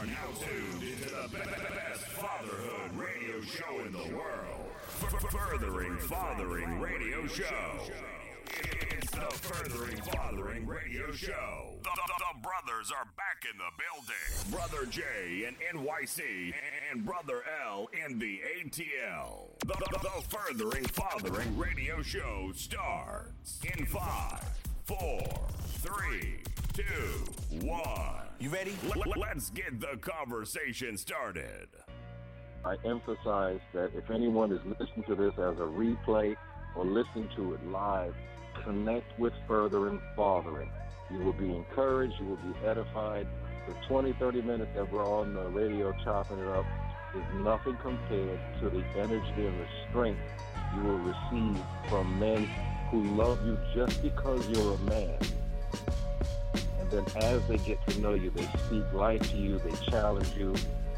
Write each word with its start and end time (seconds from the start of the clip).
are 0.00 0.06
now 0.06 0.28
tuned 0.40 0.82
into 0.82 1.10
the 1.10 1.28
be- 1.28 1.36
be- 1.38 1.74
best 1.76 2.02
fatherhood 2.16 2.90
radio 2.96 3.40
show 3.42 3.80
in 3.80 3.92
the 3.92 4.16
world. 4.16 4.70
F- 5.02 5.30
Furthering 5.30 5.98
Fathering 5.98 6.80
Radio 6.80 7.26
Show. 7.26 7.90
It's 8.92 9.10
the 9.10 9.20
Furthering 9.20 9.96
Fathering 10.02 10.66
Radio 10.66 11.12
Show. 11.12 11.74
The, 11.82 11.90
the- 11.94 12.12
the 12.18 12.40
brothers 12.42 12.90
are 12.90 13.06
back 13.16 13.44
in 13.50 13.58
the 13.58 13.70
building. 13.76 14.50
Brother 14.50 14.86
J 14.90 15.46
in 15.46 15.54
NYC 15.78 16.54
and 16.90 17.04
Brother 17.04 17.42
L 17.66 17.88
in 18.06 18.18
the 18.18 18.40
ATL. 18.58 19.48
The, 19.66 19.74
the- 19.74 19.98
the 20.02 20.28
Furthering 20.28 20.84
Fathering 20.86 21.56
Radio 21.58 22.02
Show 22.02 22.52
starts 22.54 23.58
in 23.76 23.84
five, 23.86 24.44
four, 24.84 25.22
three, 25.78 26.42
two, 26.82 27.66
one. 27.66 28.22
You 28.38 28.50
ready? 28.50 28.76
Let, 28.88 29.16
let's 29.16 29.50
get 29.50 29.80
the 29.80 29.98
conversation 30.00 30.96
started. 30.96 31.68
I 32.64 32.76
emphasize 32.84 33.60
that 33.72 33.90
if 33.94 34.10
anyone 34.10 34.52
is 34.52 34.60
listening 34.64 35.04
to 35.08 35.14
this 35.14 35.32
as 35.34 35.58
a 35.58 35.68
replay 35.68 36.36
or 36.76 36.84
listening 36.84 37.28
to 37.36 37.54
it 37.54 37.66
live, 37.66 38.14
connect 38.64 39.18
with 39.18 39.32
Furthering 39.48 40.00
Fathering. 40.16 40.70
You 41.10 41.18
will 41.18 41.32
be 41.32 41.54
encouraged, 41.54 42.14
you 42.20 42.26
will 42.26 42.36
be 42.36 42.66
edified. 42.66 43.26
The 43.66 43.74
20, 43.88 44.12
30 44.14 44.42
minutes 44.42 44.70
that 44.74 44.90
we're 44.92 45.04
on 45.04 45.34
the 45.34 45.48
radio 45.48 45.92
chopping 46.04 46.38
it 46.38 46.48
up 46.48 46.66
is 47.14 47.22
nothing 47.42 47.76
compared 47.82 48.38
to 48.60 48.70
the 48.70 48.84
energy 48.96 49.46
and 49.46 49.60
the 49.60 49.66
strength 49.88 50.20
you 50.76 50.82
will 50.82 50.98
receive 50.98 51.62
from 51.88 52.18
men 52.18 52.48
who 52.90 53.02
love 53.16 53.44
you 53.44 53.58
just 53.74 54.02
because 54.02 54.48
you're 54.48 54.74
a 54.74 54.78
man. 54.78 55.18
Then 56.90 57.04
as 57.22 57.46
they 57.46 57.56
get 57.58 57.86
to 57.86 58.00
know 58.00 58.14
you, 58.14 58.30
they 58.30 58.42
speak 58.66 58.82
life 58.92 59.30
to 59.30 59.36
you, 59.36 59.60
they 59.60 59.70
challenge 59.86 60.28
you, 60.36 60.52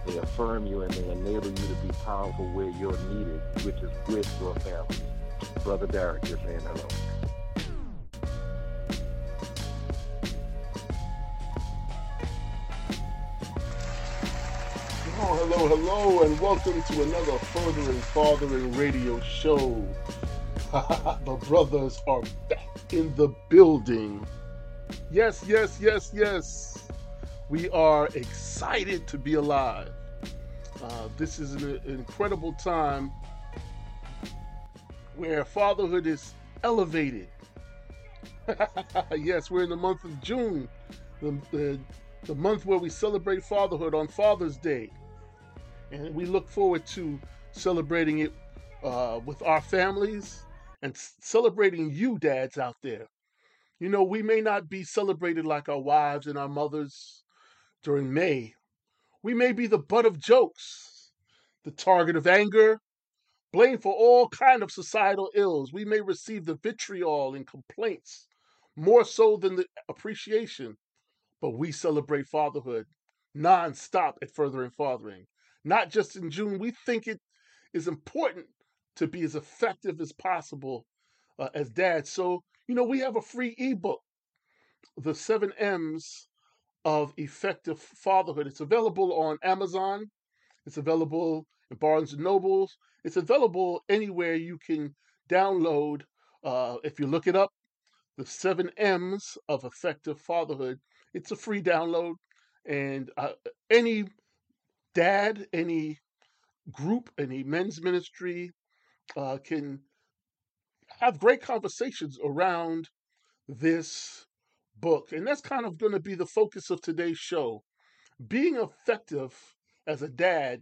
they 0.06 0.16
affirm 0.16 0.66
you, 0.66 0.80
and 0.80 0.91
they 0.95 1.10
enable 1.10 1.48
you 1.48 1.55
to 1.55 1.75
be 1.86 1.91
powerful 2.03 2.50
where 2.53 2.70
you're 2.70 2.97
needed, 3.11 3.42
which 3.62 3.77
is 3.77 3.91
with 4.08 4.41
your 4.41 4.55
family. 4.55 4.97
Brother 5.62 5.86
Derek, 5.86 6.27
you're 6.27 6.39
saying 6.39 6.61
hello. 6.61 6.89
Hello, 15.05 15.34
hello, 15.47 15.69
hello, 15.69 16.22
and 16.22 16.41
welcome 16.41 16.83
to 16.83 17.02
another 17.02 17.39
Furthering 17.39 18.00
Fathering 18.00 18.72
radio 18.78 19.20
show. 19.20 19.86
the 20.72 21.39
brothers 21.47 22.00
are 22.08 22.22
back 22.48 22.80
in 22.92 23.14
the 23.17 23.28
building. 23.50 24.27
Yes, 25.11 25.45
yes, 25.47 25.79
yes, 25.81 26.11
yes. 26.15 26.89
We 27.48 27.69
are 27.71 28.07
excited 28.15 29.07
to 29.09 29.19
be 29.19 29.35
alive. 29.35 29.91
Uh, 30.83 31.09
this 31.19 31.39
is 31.39 31.55
an, 31.55 31.81
incredible 31.87 32.53
time 32.55 33.13
where 35.17 35.45
fatherhood 35.45 36.07
is 36.07 36.35
elevated. 36.65 37.29
yes, 39.17 39.51
we're 39.51 39.65
in 39.65 39.70
the 39.70 39.77
month 39.77 40.05
of 40.05 40.20
June, 40.23 40.69
the, 41.20 41.39
the, 41.53 41.79
the 42.25 42.35
month 42.35 42.67
where 42.67 42.79
we 42.79 42.89
celebrate 42.89 43.45
fatherhood 43.45 43.95
on 43.95 44.09
Father's 44.09 44.57
Day 44.57 44.91
and 45.93 46.15
we 46.15 46.25
look 46.25 46.48
forward 46.48 46.87
to 46.87 47.20
celebrating 47.53 48.20
it 48.20 48.33
uh, 48.83 49.20
with 49.25 49.43
our 49.43 49.61
families 49.61 50.45
and 50.83 50.97
celebrating 50.97 51.91
you, 51.93 52.19
dads 52.19 52.59
out 52.59 52.77
there. 52.83 53.07
You 53.83 53.88
know, 53.88 54.05
we 54.05 54.22
may 54.22 54.41
not 54.41 54.69
be 54.69 54.84
celebrated 54.84 55.44
like 55.44 55.69
our 55.69 55.80
wives 55.80 56.28
and 56.28 56.38
our 56.38 56.48
mothers 56.48 57.25
during 57.83 58.14
May. 58.14 58.55
We 59.24 59.34
may 59.34 59.50
be 59.50 59.66
the 59.66 59.80
butt 59.80 60.06
of 60.06 60.20
jokes, 60.20 61.11
the 61.64 61.72
target 61.72 62.14
of 62.14 62.28
anger, 62.28 62.78
blamed 63.52 63.83
for 63.83 63.92
all 63.92 64.28
kind 64.28 64.62
of 64.62 64.70
societal 64.70 65.33
ills. 65.34 65.73
We 65.73 65.84
may 65.84 66.01
receive 66.01 66.45
the 66.45 66.55
vitriol 66.62 67.34
and 67.34 67.45
complaints 67.45 68.29
more 68.77 69.05
so 69.05 69.36
than 69.36 69.57
the 69.57 69.67
appreciation. 69.89 70.77
But 71.40 71.58
we 71.58 71.73
celebrate 71.73 72.28
fatherhood 72.28 72.86
non-stop 73.34 74.17
at 74.23 74.30
Furthering 74.30 74.70
Fathering 74.70 75.27
not 75.64 75.90
just 75.90 76.14
in 76.14 76.30
June. 76.30 76.61
We 76.61 76.70
think 76.86 77.08
it 77.08 77.20
is 77.74 77.89
important 77.89 78.46
to 78.95 79.08
be 79.08 79.23
as 79.23 79.34
effective 79.34 80.01
as 80.01 80.12
possible 80.12 80.86
uh, 81.40 81.48
as 81.52 81.68
dads. 81.68 82.12
So, 82.12 82.45
you 82.72 82.77
know, 82.77 82.84
we 82.84 83.00
have 83.00 83.16
a 83.16 83.20
free 83.20 83.55
ebook, 83.58 84.00
The 84.96 85.14
Seven 85.14 85.52
M's 85.58 86.27
of 86.86 87.12
Effective 87.18 87.78
Fatherhood. 87.78 88.46
It's 88.46 88.60
available 88.60 89.12
on 89.12 89.36
Amazon, 89.44 90.10
it's 90.64 90.78
available 90.78 91.46
in 91.70 91.77
Barnes 91.77 92.14
and 92.14 92.24
Nobles, 92.24 92.78
it's 93.05 93.18
available 93.18 93.84
anywhere 93.90 94.36
you 94.36 94.58
can 94.66 94.94
download. 95.28 96.00
Uh, 96.42 96.77
if 96.83 96.98
you 96.98 97.06
look 97.06 97.27
it 97.27 97.36
up, 97.36 97.50
The 98.16 98.24
Seven 98.24 98.70
M's 98.78 99.36
of 99.50 99.64
Effective 99.64 100.18
Fatherhood, 100.18 100.80
it's 101.12 101.30
a 101.30 101.36
free 101.36 101.62
download. 101.62 102.14
And 102.64 103.10
uh, 103.18 103.33
any 103.68 104.06
dad, 104.94 105.46
any 105.52 105.98
group, 106.70 107.10
any 107.18 107.42
men's 107.42 107.83
ministry 107.83 108.50
uh, 109.14 109.36
can 109.44 109.80
have 111.02 111.18
great 111.18 111.42
conversations 111.42 112.17
around 112.24 112.89
this 113.48 114.24
book. 114.80 115.11
And 115.11 115.27
that's 115.27 115.40
kind 115.40 115.67
of 115.67 115.77
going 115.77 115.92
to 115.92 116.01
be 116.01 116.14
the 116.14 116.27
focus 116.27 116.70
of 116.70 116.80
today's 116.80 117.18
show. 117.18 117.64
Being 118.29 118.55
effective 118.55 119.35
as 119.85 120.02
a 120.02 120.08
dad, 120.08 120.61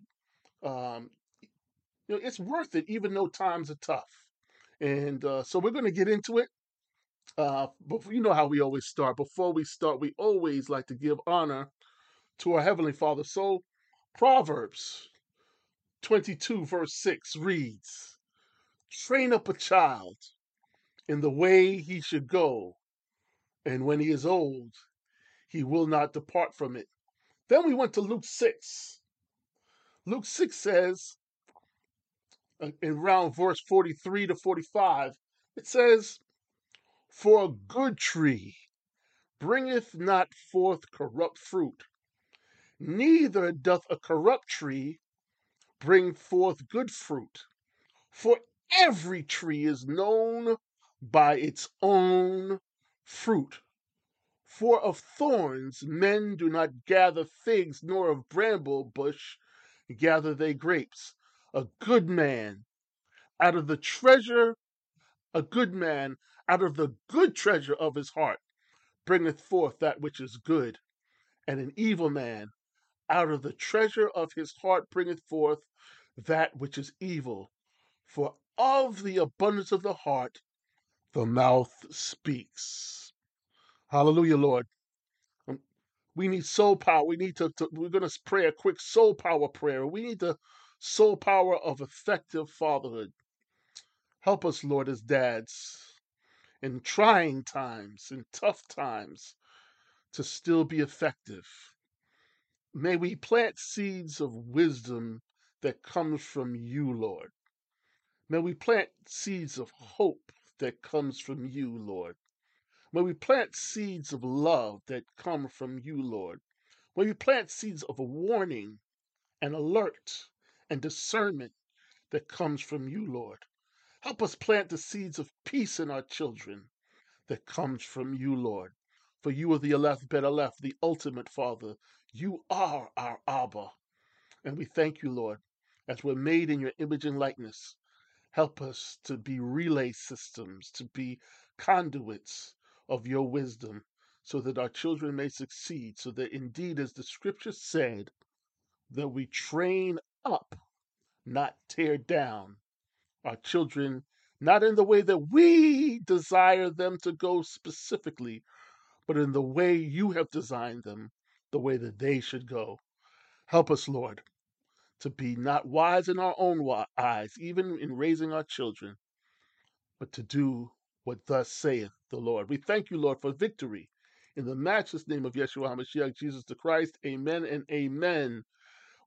um, 0.63 1.11
you 2.09 2.15
know, 2.15 2.21
it's 2.25 2.41
worth 2.41 2.75
it, 2.75 2.87
even 2.89 3.13
though 3.13 3.27
times 3.27 3.71
are 3.71 3.79
tough. 3.83 4.09
And 4.81 5.23
uh, 5.23 5.43
so 5.43 5.59
we're 5.59 5.73
going 5.73 5.85
to 5.85 5.91
get 5.91 6.09
into 6.09 6.39
it. 6.39 6.49
Uh, 7.37 7.67
but 7.87 8.11
you 8.11 8.23
know 8.23 8.33
how 8.33 8.47
we 8.47 8.63
always 8.63 8.87
start. 8.87 9.19
Before 9.19 9.53
we 9.53 9.65
start, 9.65 10.01
we 10.01 10.15
always 10.17 10.71
like 10.71 10.87
to 10.87 10.95
give 10.95 11.19
honor 11.27 11.69
to 12.39 12.55
our 12.55 12.63
Heavenly 12.63 12.93
Father. 12.93 13.25
So, 13.25 13.61
Proverbs 14.17 15.07
22, 16.03 16.65
verse 16.65 16.95
6 16.95 17.37
reads 17.37 18.10
Train 18.91 19.33
up 19.33 19.49
a 19.49 19.55
child 19.55 20.17
in 21.09 21.21
the 21.21 21.31
way 21.31 21.79
he 21.79 22.01
should 22.01 22.27
go, 22.27 22.77
and 23.65 23.85
when 23.85 24.01
he 24.01 24.11
is 24.11 24.27
old, 24.27 24.75
he 25.49 25.63
will 25.63 25.87
not 25.87 26.13
depart 26.13 26.55
from 26.55 26.77
it. 26.77 26.89
Then 27.49 27.67
we 27.67 27.75
went 27.75 27.95
to 27.95 28.01
Luke 28.01 28.25
6. 28.25 29.01
Luke 30.07 30.25
6 30.25 30.57
says, 30.57 31.17
uh, 32.61 32.71
in 32.83 32.99
round 32.99 33.35
verse 33.35 33.61
43 33.61 34.29
to 34.29 34.35
45, 34.35 35.17
it 35.57 35.67
says, 35.67 36.19
For 37.09 37.45
a 37.45 37.49
good 37.49 37.97
tree 37.97 38.57
bringeth 39.39 39.95
not 39.95 40.35
forth 40.35 40.91
corrupt 40.91 41.39
fruit, 41.39 41.85
neither 42.79 43.53
doth 43.53 43.87
a 43.89 43.97
corrupt 43.97 44.49
tree 44.49 45.01
bring 45.81 46.13
forth 46.13 46.69
good 46.69 46.91
fruit. 46.91 47.45
For 48.11 48.39
every 48.73 49.23
tree 49.23 49.65
is 49.65 49.87
known 49.87 50.57
by 51.03 51.37
its 51.37 51.69
own 51.83 52.61
fruit. 53.05 53.61
For 54.45 54.81
of 54.81 54.99
thorns 54.99 55.83
men 55.85 56.37
do 56.37 56.49
not 56.49 56.85
gather 56.87 57.25
figs, 57.25 57.83
nor 57.83 58.11
of 58.11 58.29
bramble 58.29 58.85
bush 58.85 59.37
gather 59.97 60.35
they 60.35 60.55
grapes. 60.55 61.15
A 61.55 61.67
good 61.81 62.09
man 62.09 62.65
out 63.41 63.57
of 63.57 63.67
the 63.67 63.77
treasure, 63.77 64.57
a 65.35 65.43
good 65.43 65.73
man 65.73 66.17
out 66.49 66.63
of 66.63 66.77
the 66.77 66.95
good 67.09 67.35
treasure 67.35 67.75
of 67.75 67.95
his 67.95 68.11
heart 68.11 68.41
bringeth 69.07 69.41
forth 69.41 69.79
that 69.79 70.01
which 70.01 70.21
is 70.21 70.37
good, 70.37 70.79
and 71.47 71.59
an 71.59 71.73
evil 71.77 72.11
man 72.11 72.51
out 73.09 73.31
of 73.31 73.43
the 73.43 73.53
treasure 73.53 74.09
of 74.09 74.33
his 74.35 74.53
heart 74.63 74.91
bringeth 74.91 75.21
forth 75.29 75.61
that 76.17 76.57
which 76.57 76.79
is 76.79 76.93
evil. 77.01 77.51
For 78.07 78.35
of 78.61 79.03
the 79.05 79.19
abundance 79.19 79.73
of 79.73 79.83
the 79.83 79.95
heart 79.95 80.43
the 81.15 81.27
mouth 81.27 81.73
speaks. 81.91 83.13
Hallelujah, 83.89 84.37
Lord. 84.39 84.67
Um, 85.49 85.61
We 86.17 86.29
need 86.29 86.47
soul 86.47 86.77
power. 86.77 87.05
We 87.05 87.17
need 87.17 87.37
to, 87.39 87.51
to 87.59 87.69
we're 87.73 87.91
going 87.91 88.09
to 88.09 88.21
pray 88.27 88.47
a 88.47 88.53
quick 88.53 88.81
soul 88.81 89.15
power 89.15 89.49
prayer. 89.49 89.87
We 89.87 90.03
need 90.03 90.21
the 90.21 90.37
soul 90.81 91.17
power 91.17 91.59
of 91.59 91.81
effective 91.81 92.51
fatherhood. 92.51 93.13
Help 94.21 94.45
us, 94.45 94.65
Lord, 94.65 94.89
as 94.89 95.01
dads 95.03 95.79
in 96.63 96.81
trying 96.81 97.45
times, 97.45 98.09
in 98.13 98.25
tough 98.33 98.69
times, 98.69 99.37
to 100.15 100.25
still 100.25 100.65
be 100.65 100.81
effective. 100.81 101.47
May 102.75 102.97
we 102.97 103.17
plant 103.17 103.59
seeds 103.59 104.21
of 104.21 104.35
wisdom 104.35 105.23
that 105.63 105.83
comes 105.83 106.23
from 106.23 106.55
you, 106.55 106.93
Lord. 106.93 107.31
May 108.33 108.39
we 108.39 108.55
plant 108.55 108.91
seeds 109.07 109.59
of 109.59 109.73
hope 109.73 110.31
that 110.59 110.83
comes 110.83 111.19
from 111.19 111.49
you, 111.49 111.77
Lord. 111.77 112.15
May 112.93 113.03
we 113.03 113.13
plant 113.13 113.57
seeds 113.57 114.13
of 114.13 114.23
love 114.23 114.83
that 114.87 115.17
come 115.17 115.49
from 115.49 115.81
you, 115.81 116.01
Lord. 116.01 116.41
May 116.95 117.07
we 117.07 117.13
plant 117.13 117.51
seeds 117.51 117.83
of 117.83 117.99
a 117.99 118.05
warning 118.05 118.79
and 119.43 119.53
alert 119.53 120.29
and 120.71 120.81
discernment 120.81 121.51
that 122.11 122.29
comes 122.29 122.61
from 122.61 122.89
you, 122.89 123.05
Lord. 123.05 123.45
Help 124.03 124.23
us 124.23 124.37
plant 124.37 124.69
the 124.69 124.79
seeds 124.79 125.19
of 125.19 125.33
peace 125.45 125.81
in 125.81 125.91
our 125.91 126.03
children 126.03 126.71
that 127.27 127.47
comes 127.47 127.83
from 127.83 128.15
you, 128.15 128.37
Lord. 128.37 128.75
For 129.23 129.33
you 129.33 129.53
are 129.55 129.59
the 129.59 129.75
Aleph 129.75 130.09
Bet 130.09 130.23
Aleph, 130.23 130.57
the 130.61 130.77
ultimate 130.85 131.29
Father. 131.29 131.75
You 132.13 132.45
are 132.49 132.93
our 132.97 133.21
Abba. 133.27 133.73
And 134.45 134.57
we 134.57 134.67
thank 134.67 135.03
you, 135.03 135.11
Lord, 135.11 135.41
as 135.89 136.05
we're 136.05 136.15
made 136.15 136.49
in 136.49 136.61
your 136.61 136.73
image 136.79 137.05
and 137.05 137.19
likeness. 137.19 137.75
Help 138.33 138.63
us 138.63 138.99
to 139.05 139.17
be 139.17 139.41
relay 139.41 139.93
systems, 139.93 140.71
to 140.71 140.85
be 140.85 141.19
conduits 141.59 142.55
of 142.89 143.07
your 143.07 143.29
wisdom, 143.29 143.85
so 144.23 144.41
that 144.41 144.59
our 144.59 144.69
children 144.69 145.17
may 145.17 145.29
succeed, 145.29 145.99
so 145.99 146.11
that 146.13 146.33
indeed, 146.33 146.79
as 146.79 146.93
the 146.93 147.03
scripture 147.03 147.53
said, 147.53 148.11
that 148.91 149.09
we 149.09 149.27
train 149.27 149.99
up, 150.25 150.55
not 151.27 151.57
tear 151.69 151.99
down 151.99 152.57
our 153.25 153.37
children, 153.37 154.05
not 154.41 154.63
in 154.63 154.75
the 154.75 154.85
way 154.85 155.03
that 155.03 155.19
we 155.19 155.99
desire 156.01 156.71
them 156.71 156.99
to 156.99 157.13
go 157.13 157.43
specifically, 157.43 158.43
but 159.07 159.17
in 159.17 159.33
the 159.33 159.43
way 159.43 159.75
you 159.75 160.13
have 160.13 160.31
designed 160.31 160.85
them, 160.85 161.11
the 161.51 161.59
way 161.59 161.77
that 161.77 161.99
they 161.99 162.21
should 162.21 162.47
go. 162.47 162.79
Help 163.47 163.71
us, 163.71 163.89
Lord, 163.89 164.23
to 165.01 165.11
be 165.11 165.35
not 165.37 165.67
wise 165.67 166.09
in 166.09 166.19
our 166.19 166.35
own 166.39 166.85
eyes, 166.99 167.33
even 167.39 167.79
in 167.79 167.97
raising 167.97 168.33
our 168.33 168.45
children, 168.45 168.97
but 169.99 170.13
to 170.13 170.23
do 170.23 170.71
what 171.05 171.19
thus 171.27 171.51
saith 171.51 171.91
the 172.11 172.19
Lord. 172.19 172.49
We 172.49 172.57
thank 172.57 172.91
you, 172.91 172.99
Lord, 172.99 173.21
for 173.21 173.33
victory. 173.33 173.89
In 174.37 174.45
the 174.45 174.55
matchless 174.55 175.09
name 175.09 175.25
of 175.25 175.33
Yeshua 175.33 175.75
HaMashiach, 175.75 176.17
Jesus 176.17 176.45
the 176.45 176.55
Christ, 176.55 176.99
amen 177.05 177.45
and 177.45 177.65
amen. 177.71 178.45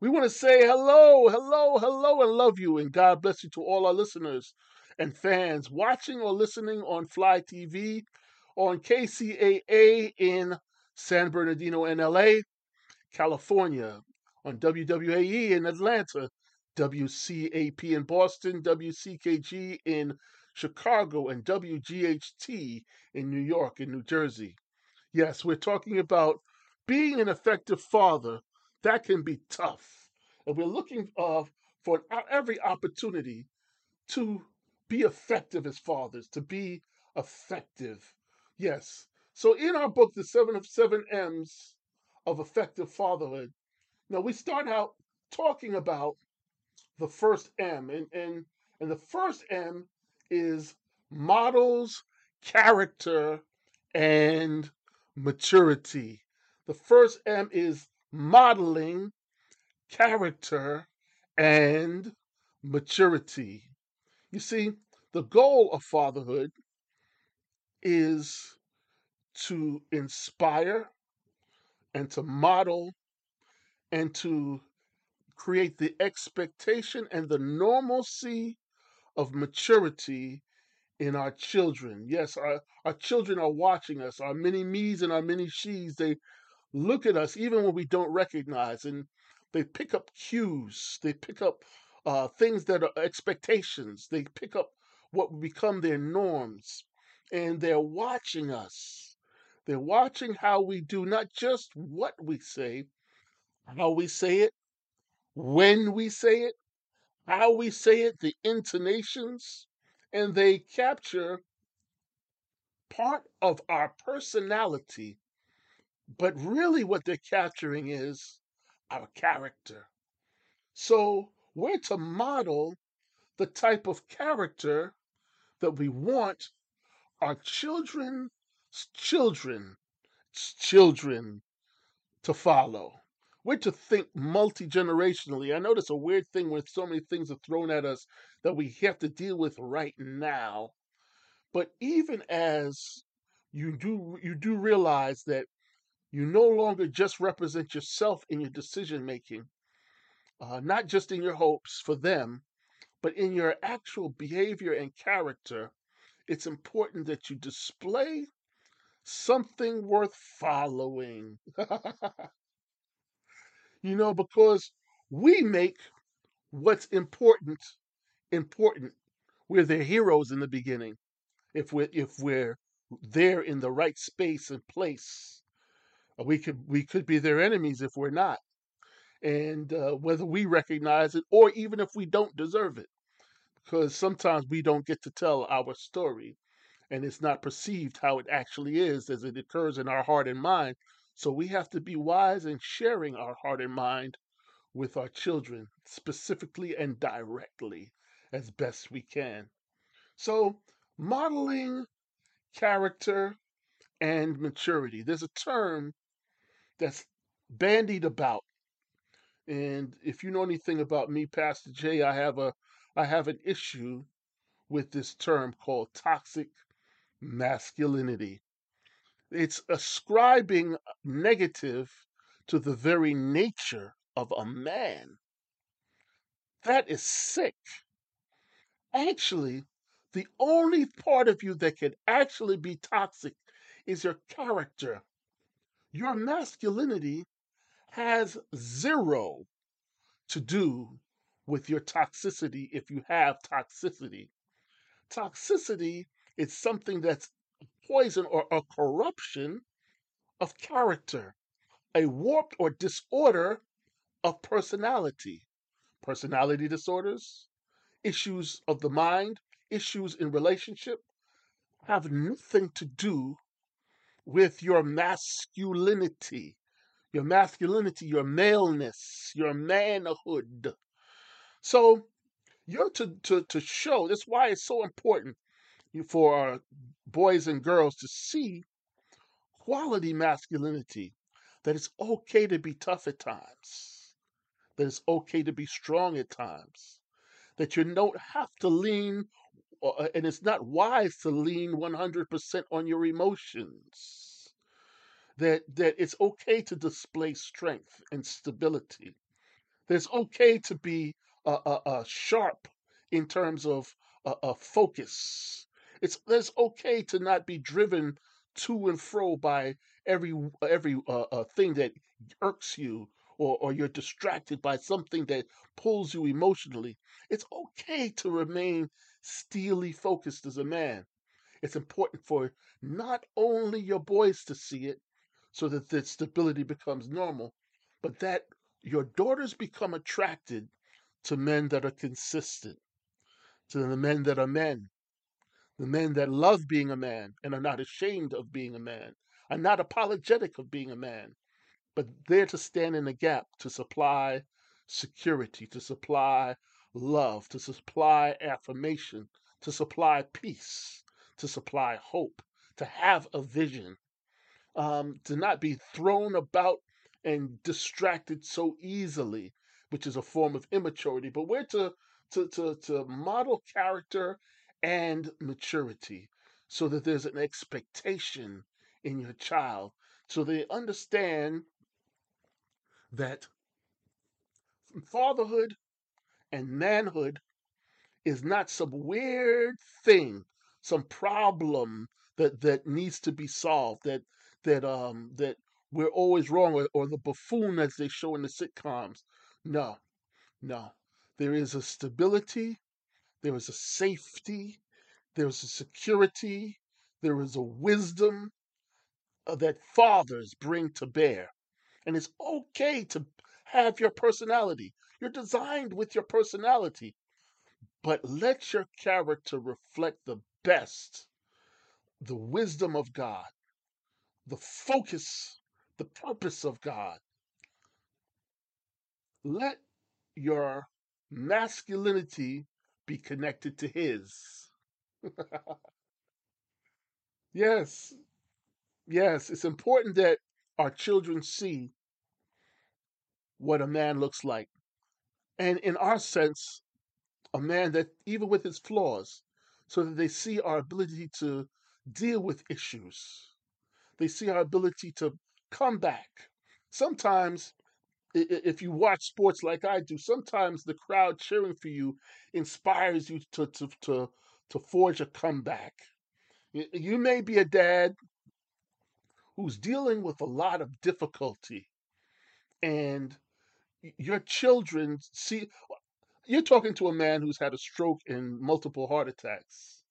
We 0.02 0.10
want 0.10 0.26
to 0.26 0.30
say 0.30 0.66
hello, 0.66 1.30
hello, 1.30 1.78
hello, 1.78 2.22
and 2.22 2.32
love 2.32 2.60
you, 2.60 2.78
and 2.78 2.92
God 2.92 3.22
bless 3.22 3.44
you 3.44 3.50
to 3.52 3.62
all 3.62 3.86
our 3.86 3.94
listeners 3.94 4.54
and 5.00 5.16
fans 5.16 5.72
watching 5.72 6.20
or 6.20 6.32
listening 6.34 6.82
on 6.82 7.08
Fly 7.08 7.42
TV, 7.42 8.04
on 8.58 8.80
KCAA 8.80 10.14
in 10.18 10.58
San 10.96 11.30
Bernardino, 11.30 11.84
NLA, 11.84 12.42
California, 13.14 14.02
on 14.46 14.58
WWAE 14.58 15.52
in 15.52 15.66
Atlanta, 15.66 16.30
WCAP 16.76 17.84
in 17.84 18.04
Boston, 18.04 18.62
WCKG 18.62 19.80
in 19.86 20.18
Chicago, 20.54 21.30
and 21.30 21.44
WGHT 21.44 22.84
in 23.14 23.30
New 23.30 23.40
York 23.40 23.80
and 23.80 23.92
New 23.92 24.04
Jersey. 24.04 24.56
Yes, 25.14 25.46
we're 25.46 25.56
talking 25.56 26.00
about 26.00 26.42
being 26.88 27.20
an 27.22 27.30
effective 27.30 27.82
father. 27.82 28.42
That 28.82 29.04
can 29.04 29.24
be 29.24 29.40
tough. 29.50 30.10
And 30.46 30.58
we're 30.58 30.66
looking 30.66 31.10
uh, 31.18 31.44
for 31.84 32.04
every 32.30 32.60
opportunity 32.60 33.46
to 34.10 34.44
be 34.90 35.02
effective 35.02 35.66
as 35.66 35.78
fathers, 35.78 36.28
to 36.30 36.42
be 36.42 36.82
effective. 37.16 38.14
Yes. 38.58 39.08
So 39.34 39.54
in 39.54 39.76
our 39.76 39.90
book, 39.90 40.14
The 40.14 40.24
Seven 40.24 40.56
of 40.56 40.66
Seven 40.66 41.06
M's 41.12 41.76
of 42.26 42.40
Effective 42.40 42.92
Fatherhood, 42.92 43.54
now 44.10 44.20
we 44.20 44.34
start 44.34 44.68
out 44.68 44.94
talking 45.32 45.76
about 45.76 46.16
the 47.00 47.08
first 47.08 47.50
M. 47.60 47.90
And, 47.90 48.08
and, 48.14 48.46
and 48.80 48.92
the 48.92 48.96
first 48.96 49.44
M 49.50 49.88
is 50.30 50.76
models, 51.10 52.04
character, 52.44 53.40
and 53.94 54.70
maturity. 55.16 56.22
The 56.68 56.74
first 56.74 57.20
M 57.26 57.50
is 57.52 57.88
modeling, 58.12 59.12
character, 59.90 60.88
and 61.38 62.12
maturity. 62.64 63.64
You 64.32 64.40
see, 64.40 64.72
the 65.12 65.24
goal 65.24 65.70
of 65.74 65.84
fatherhood 65.84 66.52
is 67.82 68.56
to 69.36 69.82
inspire 69.92 70.90
and 71.94 72.10
to 72.12 72.24
model 72.24 72.94
and 73.94 74.16
to 74.16 74.60
create 75.36 75.78
the 75.78 75.96
expectation 76.00 77.08
and 77.12 77.30
the 77.30 77.38
normalcy 77.38 78.58
of 79.16 79.36
maturity 79.36 80.42
in 81.00 81.16
our 81.16 81.30
children. 81.30 82.04
Yes, 82.08 82.36
our, 82.36 82.62
our 82.86 82.94
children 82.94 83.38
are 83.38 83.52
watching 83.52 84.02
us, 84.02 84.20
our 84.20 84.34
many 84.34 84.64
me's 84.64 85.04
and 85.04 85.14
our 85.14 85.22
many 85.22 85.48
she's. 85.48 85.96
They 85.96 86.18
look 86.74 87.06
at 87.06 87.18
us 87.18 87.38
even 87.38 87.64
when 87.64 87.76
we 87.76 87.86
don't 87.86 88.12
recognize, 88.12 88.86
and 88.86 89.06
they 89.52 89.64
pick 89.64 89.94
up 89.94 90.10
cues. 90.16 90.98
They 91.04 91.14
pick 91.14 91.44
up 91.44 91.64
uh, 92.04 92.30
things 92.30 92.66
that 92.66 92.82
are 92.82 92.92
expectations. 92.98 94.08
They 94.10 94.24
pick 94.24 94.56
up 94.56 94.72
what 95.12 95.32
will 95.32 95.40
become 95.40 95.82
their 95.82 96.00
norms, 96.00 96.84
and 97.32 97.62
they're 97.62 97.80
watching 97.80 98.50
us. 98.50 99.18
They're 99.68 99.80
watching 99.80 100.34
how 100.34 100.62
we 100.62 100.82
do 100.82 101.06
not 101.06 101.28
just 101.32 101.76
what 101.76 102.16
we 102.20 102.40
say, 102.40 102.86
how 103.66 103.92
we 103.92 104.08
say 104.08 104.40
it, 104.40 104.54
when 105.36 105.94
we 105.94 106.10
say 106.10 106.42
it, 106.42 106.56
how 107.28 107.56
we 107.56 107.70
say 107.70 108.02
it, 108.04 108.20
the 108.20 108.36
intonations, 108.44 109.68
and 110.12 110.36
they 110.36 110.60
capture 110.60 111.42
part 112.90 113.24
of 113.42 113.62
our 113.70 113.94
personality. 114.06 115.18
But 116.18 116.36
really, 116.38 116.84
what 116.84 117.06
they're 117.06 117.18
capturing 117.18 117.90
is 117.90 118.40
our 118.92 119.08
character. 119.16 119.88
So 120.74 121.32
we're 121.56 121.80
to 121.80 121.98
model 121.98 122.76
the 123.38 123.46
type 123.48 123.88
of 123.88 124.08
character 124.10 124.94
that 125.62 125.72
we 125.72 125.90
want 125.90 126.50
our 127.22 127.36
children's 127.36 128.30
children, 128.94 129.78
children 130.60 131.42
to 132.24 132.34
follow. 132.34 133.03
We're 133.44 133.58
to 133.58 133.72
think 133.72 134.08
multi 134.16 134.68
generationally. 134.68 135.56
I 135.56 135.60
know 135.60 135.74
that's 135.74 135.90
a 135.90 135.96
weird 135.96 136.28
thing 136.32 136.50
when 136.50 136.66
so 136.66 136.86
many 136.86 137.02
things 137.02 137.32
are 137.32 137.38
thrown 137.46 137.72
at 137.72 137.86
us 137.86 138.08
that 138.44 138.56
we 138.56 138.70
have 138.82 139.00
to 139.00 139.10
deal 139.10 139.38
with 139.38 139.58
right 139.60 139.96
now. 139.98 140.72
But 141.54 141.72
even 141.80 142.24
as 142.30 143.04
you 143.52 143.78
do, 143.78 144.18
you 144.22 144.36
do 144.36 144.56
realize 144.56 145.24
that 145.26 145.48
you 146.12 146.26
no 146.26 146.48
longer 146.48 146.88
just 146.88 147.20
represent 147.20 147.76
yourself 147.76 148.26
in 148.30 148.42
your 148.42 148.50
decision 148.50 149.06
making, 149.06 149.50
uh, 150.42 150.60
not 150.60 150.88
just 150.88 151.12
in 151.12 151.22
your 151.24 151.36
hopes 151.36 151.82
for 151.82 151.96
them, 151.96 152.44
but 153.02 153.16
in 153.18 153.34
your 153.34 153.56
actual 153.64 154.10
behavior 154.10 154.74
and 154.74 154.96
character. 154.96 155.72
It's 156.28 156.48
important 156.48 157.08
that 157.08 157.30
you 157.30 157.36
display 157.38 158.28
something 159.04 159.88
worth 159.88 160.16
following. 160.16 161.40
you 163.84 163.96
know, 163.96 164.14
because 164.14 164.72
we 165.12 165.42
make 165.44 165.78
what's 166.52 166.86
important 166.88 167.60
important. 168.32 168.94
We're 169.50 169.66
their 169.66 169.84
heroes 169.84 170.32
in 170.32 170.40
the 170.40 170.48
beginning. 170.48 170.98
If 171.54 171.74
we're 171.74 171.90
if 171.94 172.20
we're 172.20 172.58
there 173.02 173.42
in 173.42 173.60
the 173.62 173.72
right 173.72 173.98
space 173.98 174.52
and 174.52 174.66
place, 174.68 175.44
we 176.24 176.40
could 176.40 176.68
we 176.68 176.84
could 176.86 177.06
be 177.06 177.20
their 177.20 177.42
enemies 177.42 177.82
if 177.82 177.92
we're 177.96 178.10
not, 178.12 178.40
and 179.24 179.74
uh, 179.74 179.92
whether 179.94 180.26
we 180.26 180.46
recognize 180.46 181.16
it 181.16 181.24
or 181.32 181.52
even 181.52 181.80
if 181.80 181.90
we 181.96 182.06
don't 182.06 182.36
deserve 182.36 182.78
it, 182.78 182.90
because 183.66 183.96
sometimes 183.96 184.46
we 184.50 184.62
don't 184.62 184.86
get 184.86 185.02
to 185.04 185.12
tell 185.12 185.46
our 185.50 185.74
story, 185.76 186.38
and 186.92 187.06
it's 187.06 187.22
not 187.22 187.42
perceived 187.42 187.98
how 188.02 188.20
it 188.20 188.28
actually 188.32 188.80
is 188.80 189.10
as 189.10 189.24
it 189.24 189.38
occurs 189.38 189.78
in 189.78 189.88
our 189.88 190.04
heart 190.04 190.28
and 190.28 190.42
mind. 190.42 190.76
So 191.16 191.32
we 191.32 191.48
have 191.50 191.70
to 191.72 191.82
be 191.82 191.96
wise 191.96 192.46
in 192.46 192.60
sharing 192.62 193.16
our 193.16 193.36
heart 193.42 193.62
and 193.62 193.74
mind 193.74 194.18
with 194.74 194.98
our 194.98 195.10
children, 195.10 195.68
specifically 195.86 196.76
and 196.78 197.00
directly, 197.00 197.94
as 198.34 198.52
best 198.52 198.92
we 198.92 199.04
can. 199.04 199.50
So, 200.18 200.62
modeling 200.98 201.86
character 202.56 203.38
and 204.02 204.40
maturity. 204.40 205.04
There's 205.04 205.24
a 205.24 205.30
term 205.30 205.94
that's 206.80 207.06
bandied 207.50 208.06
about. 208.06 208.44
And 209.48 209.96
if 210.04 210.24
you 210.24 210.32
know 210.32 210.44
anything 210.44 210.82
about 210.82 211.10
me, 211.10 211.26
Pastor 211.28 211.72
Jay, 211.72 212.02
I 212.02 212.16
have 212.16 212.40
a 212.40 212.54
I 212.96 213.06
have 213.06 213.28
an 213.28 213.40
issue 213.46 214.06
with 214.70 214.92
this 214.92 215.16
term 215.16 215.54
called 215.54 215.90
toxic 215.96 216.50
masculinity. 217.22 218.43
It's 219.34 219.64
ascribing 219.68 220.78
negative 221.04 221.92
to 222.48 222.60
the 222.60 222.76
very 222.76 223.16
nature 223.16 223.96
of 224.16 224.32
a 224.32 224.46
man. 224.46 225.18
That 226.64 226.88
is 226.88 227.02
sick. 227.02 227.56
Actually, 228.94 229.66
the 230.14 230.28
only 230.40 230.86
part 230.86 231.28
of 231.28 231.42
you 231.42 231.56
that 231.56 231.78
can 231.78 231.96
actually 232.08 232.58
be 232.58 232.76
toxic 232.76 233.34
is 233.88 234.04
your 234.04 234.20
character. 234.30 235.02
Your 235.92 236.14
masculinity 236.14 237.26
has 237.90 238.38
zero 238.56 239.48
to 240.30 240.40
do 240.40 241.00
with 241.48 241.70
your 241.70 241.82
toxicity 241.82 242.70
if 242.72 242.92
you 242.92 243.04
have 243.08 243.42
toxicity. 243.42 244.30
Toxicity 245.10 246.06
is 246.38 246.56
something 246.56 247.02
that's 247.02 247.32
poison 247.88 248.26
or 248.26 248.46
a 248.52 248.62
corruption 248.62 249.62
of 250.40 250.58
character, 250.58 251.36
a 251.96 252.06
warped 252.06 252.56
or 252.60 252.70
disorder 252.70 253.62
of 254.24 254.42
personality. 254.42 255.46
Personality 256.02 256.68
disorders, 256.68 257.48
issues 258.04 258.62
of 258.68 258.80
the 258.82 258.90
mind, 258.90 259.40
issues 259.70 260.16
in 260.16 260.32
relationship 260.32 261.00
have 261.88 262.12
nothing 262.12 262.70
to 262.72 262.86
do 262.86 263.38
with 264.26 264.64
your 264.64 264.84
masculinity, 264.84 266.58
your 267.12 267.24
masculinity, 267.24 268.06
your 268.06 268.24
maleness, 268.24 269.32
your 269.36 269.54
manhood. 269.54 270.74
So 271.62 272.08
you're 272.66 272.90
to, 272.92 273.16
to, 273.24 273.44
to 273.44 273.60
show, 273.60 274.08
that's 274.08 274.28
why 274.28 274.50
it's 274.50 274.66
so 274.66 274.84
important 274.84 275.36
for 276.02 276.36
our 276.36 276.60
boys 277.08 277.48
and 277.48 277.64
girls 277.64 277.96
to 277.98 278.08
see 278.08 278.64
quality 279.60 280.14
masculinity, 280.14 281.14
that 281.64 281.76
it's 281.76 281.90
okay 282.00 282.48
to 282.48 282.60
be 282.60 282.74
tough 282.74 283.08
at 283.08 283.20
times, 283.20 284.16
that 284.78 284.88
it's 284.88 285.02
okay 285.08 285.44
to 285.44 285.54
be 285.54 285.66
strong 285.66 286.18
at 286.18 286.30
times, 286.30 287.00
that 287.58 287.76
you 287.78 287.84
don't 287.84 288.18
have 288.20 288.50
to 288.60 288.68
lean, 288.68 289.26
uh, 289.84 290.08
and 290.16 290.26
it's 290.26 290.42
not 290.42 290.66
wise 290.66 291.18
to 291.18 291.30
lean 291.30 291.72
100% 291.72 292.64
on 292.72 292.88
your 292.88 293.06
emotions. 293.06 294.54
That, 295.38 295.64
that 295.76 295.96
it's 295.98 296.16
okay 296.20 296.62
to 296.64 296.76
display 296.76 297.34
strength 297.34 298.02
and 298.12 298.26
stability. 298.26 299.16
That 299.88 299.96
it's 299.96 300.10
okay 300.12 300.60
to 300.60 300.76
be 300.76 301.16
uh, 301.46 301.58
uh, 301.66 301.80
uh, 301.86 302.04
sharp 302.06 302.68
in 303.12 303.28
terms 303.28 303.66
of 303.66 303.94
uh, 304.26 304.36
uh, 304.44 304.54
focus. 304.54 305.68
It's 306.04 306.20
it's 306.28 306.52
okay 306.58 307.02
to 307.04 307.18
not 307.20 307.48
be 307.48 307.58
driven 307.58 308.20
to 308.56 308.90
and 308.90 309.02
fro 309.02 309.38
by 309.38 309.78
every 310.06 310.34
every 310.62 311.02
uh, 311.08 311.22
uh, 311.32 311.44
thing 311.46 311.74
that 311.76 311.94
irks 312.42 312.78
you 312.78 313.10
or, 313.38 313.58
or 313.60 313.72
you're 313.74 313.88
distracted 313.88 314.62
by 314.62 314.78
something 314.78 315.26
that 315.26 315.48
pulls 315.78 316.14
you 316.14 316.26
emotionally. 316.26 316.98
It's 317.30 317.46
okay 317.52 318.10
to 318.18 318.30
remain 318.30 318.90
steely 319.22 319.94
focused 319.94 320.46
as 320.46 320.58
a 320.58 320.66
man. 320.66 321.06
It's 321.62 321.78
important 321.78 322.24
for 322.26 322.52
not 322.82 323.26
only 323.38 323.80
your 323.80 324.02
boys 324.02 324.44
to 324.46 324.56
see 324.56 324.88
it 324.88 325.02
so 325.54 325.70
that 325.70 325.88
the 325.90 326.04
stability 326.04 326.64
becomes 326.64 327.08
normal, 327.08 327.56
but 328.02 328.20
that 328.20 328.46
your 328.82 329.06
daughters 329.06 329.54
become 329.54 329.94
attracted 329.94 330.68
to 331.24 331.38
men 331.38 331.70
that 331.70 331.86
are 331.86 331.92
consistent, 331.92 332.80
to 333.70 333.80
the 333.80 333.98
men 333.98 334.24
that 334.24 334.38
are 334.38 334.48
men, 334.48 334.90
the 335.84 335.90
men 335.90 336.14
that 336.14 336.30
love 336.30 336.66
being 336.66 336.92
a 336.92 336.96
man 336.96 337.34
and 337.44 337.54
are 337.54 337.60
not 337.60 337.82
ashamed 337.82 338.34
of 338.34 338.54
being 338.54 338.74
a 338.74 338.80
man, 338.80 339.14
are 339.50 339.58
not 339.58 339.82
apologetic 339.82 340.58
of 340.58 340.72
being 340.72 340.92
a 340.92 340.96
man, 340.96 341.36
but 341.94 342.08
there 342.30 342.46
to 342.46 342.58
stand 342.58 342.96
in 342.96 343.04
the 343.04 343.12
gap 343.12 343.48
to 343.60 343.70
supply 343.70 344.42
security, 344.88 345.68
to 345.68 345.82
supply 345.82 346.56
love, 346.94 347.50
to 347.50 347.60
supply 347.60 348.34
affirmation, 348.40 349.28
to 349.60 349.74
supply 349.74 350.24
peace, 350.32 351.04
to 351.36 351.50
supply 351.50 351.98
hope, 351.98 352.42
to 352.78 352.86
have 352.86 353.28
a 353.34 353.42
vision, 353.42 353.98
um, 354.78 355.20
to 355.26 355.36
not 355.36 355.60
be 355.60 355.74
thrown 355.92 356.34
about 356.36 356.80
and 357.26 357.62
distracted 357.64 358.46
so 358.46 358.78
easily, 358.80 359.54
which 359.90 360.08
is 360.08 360.16
a 360.16 360.22
form 360.22 360.56
of 360.56 360.66
immaturity, 360.72 361.30
but 361.30 361.50
we're 361.50 361.66
to 361.66 361.94
to 362.32 362.48
to, 362.48 362.76
to 362.76 363.04
model 363.04 363.62
character 363.74 364.40
and 364.84 365.32
maturity 365.42 366.30
so 366.68 366.88
that 366.90 367.04
there's 367.06 367.26
an 367.26 367.38
expectation 367.38 368.64
in 369.04 369.20
your 369.20 369.34
child. 369.34 369.92
So 370.28 370.44
they 370.44 370.66
understand 370.70 371.64
that 373.14 373.48
fatherhood 375.06 375.76
and 376.52 376.68
manhood 376.70 377.40
is 378.26 378.44
not 378.44 378.70
some 378.70 378.92
weird 378.92 379.76
thing 380.06 380.46
some 380.82 381.04
problem 381.04 382.08
that 382.38 382.62
that 382.62 382.86
needs 382.88 383.20
to 383.22 383.32
be 383.32 383.48
solved 383.48 384.04
that 384.04 384.22
that 384.64 384.86
um 384.86 385.32
that 385.36 385.58
we're 385.92 386.10
always 386.10 386.50
wrong 386.50 386.74
or, 386.74 386.90
or 386.94 387.08
the 387.08 387.18
buffoon 387.18 387.80
as 387.80 387.96
they 387.96 388.08
show 388.08 388.36
in 388.36 388.42
the 388.42 388.48
sitcoms. 388.48 389.24
No 389.66 389.98
no. 390.62 390.92
There 391.40 391.56
is 391.56 391.76
a 391.76 391.82
stability 391.82 392.80
there 393.44 393.56
is 393.56 393.70
a 393.70 393.74
safety 393.74 394.80
there 395.36 395.48
is 395.48 395.64
a 395.64 395.68
security 395.68 396.80
there 397.22 397.42
is 397.42 397.56
a 397.56 397.62
wisdom 397.62 398.52
uh, 399.48 399.56
that 399.56 399.78
fathers 399.96 400.54
bring 400.54 400.90
to 400.94 401.06
bear. 401.06 401.50
And 402.06 402.16
it's 402.16 402.30
okay 402.40 403.06
to 403.06 403.26
have 403.66 404.00
your 404.00 404.12
personality. 404.12 404.94
You're 405.20 405.30
designed 405.30 405.94
with 405.94 406.16
your 406.16 406.24
personality, 406.24 407.16
but 408.04 408.20
let 408.30 408.74
your 408.74 408.88
character 409.02 409.60
reflect 409.60 410.20
the 410.26 410.38
best, 410.64 411.28
the 412.22 412.36
wisdom 412.36 412.96
of 412.96 413.14
God, 413.14 413.48
the 414.48 414.58
focus, 414.58 415.60
the 415.98 416.06
purpose 416.06 416.66
of 416.66 416.82
God. 416.82 417.20
Let 419.46 419.78
your 420.36 420.88
masculinity 421.32 422.66
be 423.06 423.18
connected 423.18 423.78
to 423.80 423.88
His. 423.88 424.70
yes, 427.54 428.14
Yes, 429.08 429.50
it's 429.50 429.66
important 429.66 430.16
that 430.16 430.40
our 430.80 430.90
children 430.90 431.44
see 431.44 431.92
what 433.58 433.82
a 433.82 433.88
man 433.88 434.20
looks 434.20 434.44
like. 434.44 434.70
And 435.60 435.78
in 435.80 435.98
our 435.98 436.20
sense, 436.20 436.82
a 437.54 437.60
man 437.62 437.92
that, 437.94 438.08
even 438.26 438.50
with 438.50 438.64
his 438.64 438.80
flaws, 438.80 439.44
so 439.88 440.04
that 440.04 440.18
they 440.18 440.28
see 440.28 440.60
our 440.62 440.80
ability 440.80 441.30
to 441.40 441.68
deal 442.12 442.42
with 442.42 442.64
issues. 442.70 443.52
They 444.18 444.28
see 444.28 444.50
our 444.50 444.60
ability 444.60 445.12
to 445.14 445.38
come 445.72 445.98
back. 446.00 446.30
Sometimes, 446.90 447.74
if 448.34 448.82
you 448.82 448.92
watch 448.92 449.26
sports 449.28 449.64
like 449.64 449.86
I 449.86 450.00
do, 450.00 450.18
sometimes 450.18 450.84
the 450.84 450.94
crowd 450.96 451.40
cheering 451.40 451.76
for 451.76 451.90
you 451.90 452.18
inspires 452.54 453.30
you 453.30 453.40
to, 453.54 453.68
to, 453.68 453.90
to, 454.02 454.30
to 454.70 454.80
forge 454.80 455.22
a 455.22 455.26
comeback. 455.26 455.94
You 456.74 457.18
may 457.18 457.42
be 457.42 457.60
a 457.60 457.66
dad 457.66 458.16
who's 459.56 459.78
dealing 459.78 460.24
with 460.24 460.42
a 460.42 460.46
lot 460.46 460.82
of 460.82 461.00
difficulty 461.02 461.88
and 462.82 463.36
your 464.18 464.40
children 464.40 465.18
see 465.32 465.70
you're 466.46 466.62
talking 466.62 466.94
to 466.94 467.08
a 467.08 467.14
man 467.14 467.42
who's 467.42 467.60
had 467.60 467.74
a 467.74 467.78
stroke 467.78 468.22
and 468.28 468.60
multiple 468.60 469.08
heart 469.08 469.30
attacks 469.30 470.04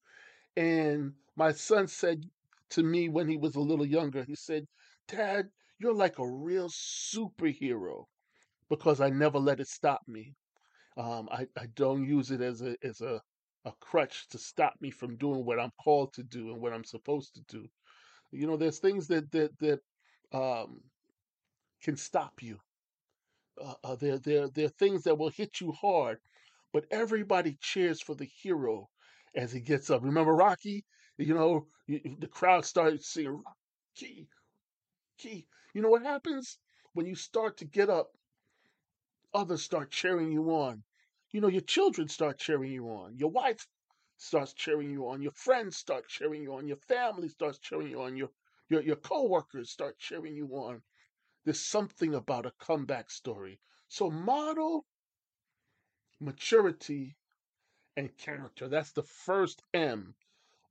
and 0.56 1.12
my 1.36 1.52
son 1.52 1.86
said 1.86 2.24
to 2.70 2.82
me 2.82 3.08
when 3.08 3.28
he 3.28 3.36
was 3.36 3.54
a 3.56 3.60
little 3.60 3.86
younger 3.86 4.24
he 4.24 4.34
said 4.34 4.66
dad 5.08 5.48
you're 5.78 5.92
like 5.92 6.18
a 6.18 6.26
real 6.26 6.68
superhero 6.70 8.04
because 8.72 9.00
i 9.02 9.10
never 9.10 9.40
let 9.40 9.60
it 9.60 9.68
stop 9.68 10.02
me 10.08 10.34
um, 10.98 11.28
I, 11.32 11.46
I 11.58 11.68
don't 11.76 12.06
use 12.06 12.32
it 12.32 12.42
as 12.42 12.62
a 12.62 12.76
as 12.84 13.02
a, 13.02 13.22
a 13.64 13.72
crutch 13.80 14.28
to 14.30 14.38
stop 14.38 14.74
me 14.80 14.90
from 14.90 15.16
doing 15.18 15.44
what 15.46 15.60
i'm 15.60 15.72
called 15.84 16.14
to 16.14 16.24
do 16.24 16.52
and 16.52 16.62
what 16.62 16.74
i'm 16.74 16.84
supposed 16.84 17.34
to 17.36 17.42
do 17.58 17.68
you 18.32 18.46
know, 18.46 18.58
there's 18.58 18.80
things 18.80 19.08
that 19.08 19.30
that 19.32 19.58
that 19.60 19.80
um, 20.32 20.82
can 21.82 21.96
stop 21.96 22.42
you. 22.42 22.58
Uh, 23.62 23.74
uh, 23.84 23.96
there 23.96 24.18
there 24.18 24.48
there 24.48 24.66
are 24.66 24.78
things 24.80 25.04
that 25.04 25.18
will 25.18 25.30
hit 25.30 25.60
you 25.60 25.72
hard, 25.72 26.18
but 26.72 26.86
everybody 26.90 27.58
cheers 27.60 28.00
for 28.02 28.14
the 28.14 28.28
hero 28.42 28.88
as 29.36 29.52
he 29.52 29.60
gets 29.60 29.90
up. 29.90 30.02
Remember 30.02 30.34
Rocky? 30.34 30.84
You 31.18 31.34
know, 31.34 31.66
the 31.88 32.28
crowd 32.30 32.64
started 32.66 33.04
singing 33.04 33.42
Rocky, 33.44 34.28
Key. 35.18 35.46
You 35.74 35.82
know 35.82 35.90
what 35.90 36.04
happens 36.04 36.58
when 36.94 37.06
you 37.06 37.14
start 37.16 37.58
to 37.58 37.66
get 37.66 37.90
up? 37.90 38.12
Others 39.34 39.62
start 39.62 39.90
cheering 39.90 40.30
you 40.30 40.50
on. 40.50 40.84
You 41.30 41.40
know, 41.40 41.48
your 41.48 41.62
children 41.62 42.08
start 42.08 42.38
cheering 42.38 42.72
you 42.72 42.88
on. 42.88 43.16
Your 43.16 43.30
wife 43.30 43.66
starts 44.18 44.52
cheering 44.52 44.90
you 44.90 45.08
on. 45.08 45.22
Your 45.22 45.32
friends 45.32 45.76
start 45.76 46.06
cheering 46.08 46.42
you 46.42 46.54
on. 46.54 46.68
Your 46.68 46.76
family 46.76 47.28
starts 47.28 47.58
cheering 47.58 47.88
you 47.88 48.02
on. 48.02 48.16
Your 48.16 48.30
your 48.68 48.82
your 48.82 48.96
coworkers 48.96 49.70
start 49.70 49.98
cheering 49.98 50.36
you 50.36 50.48
on. 50.54 50.82
There's 51.44 51.60
something 51.60 52.14
about 52.14 52.46
a 52.46 52.52
comeback 52.58 53.10
story. 53.10 53.58
So 53.88 54.10
model 54.10 54.86
maturity 56.20 57.16
and 57.96 58.16
character. 58.16 58.68
That's 58.68 58.92
the 58.92 59.02
first 59.02 59.62
M 59.74 60.14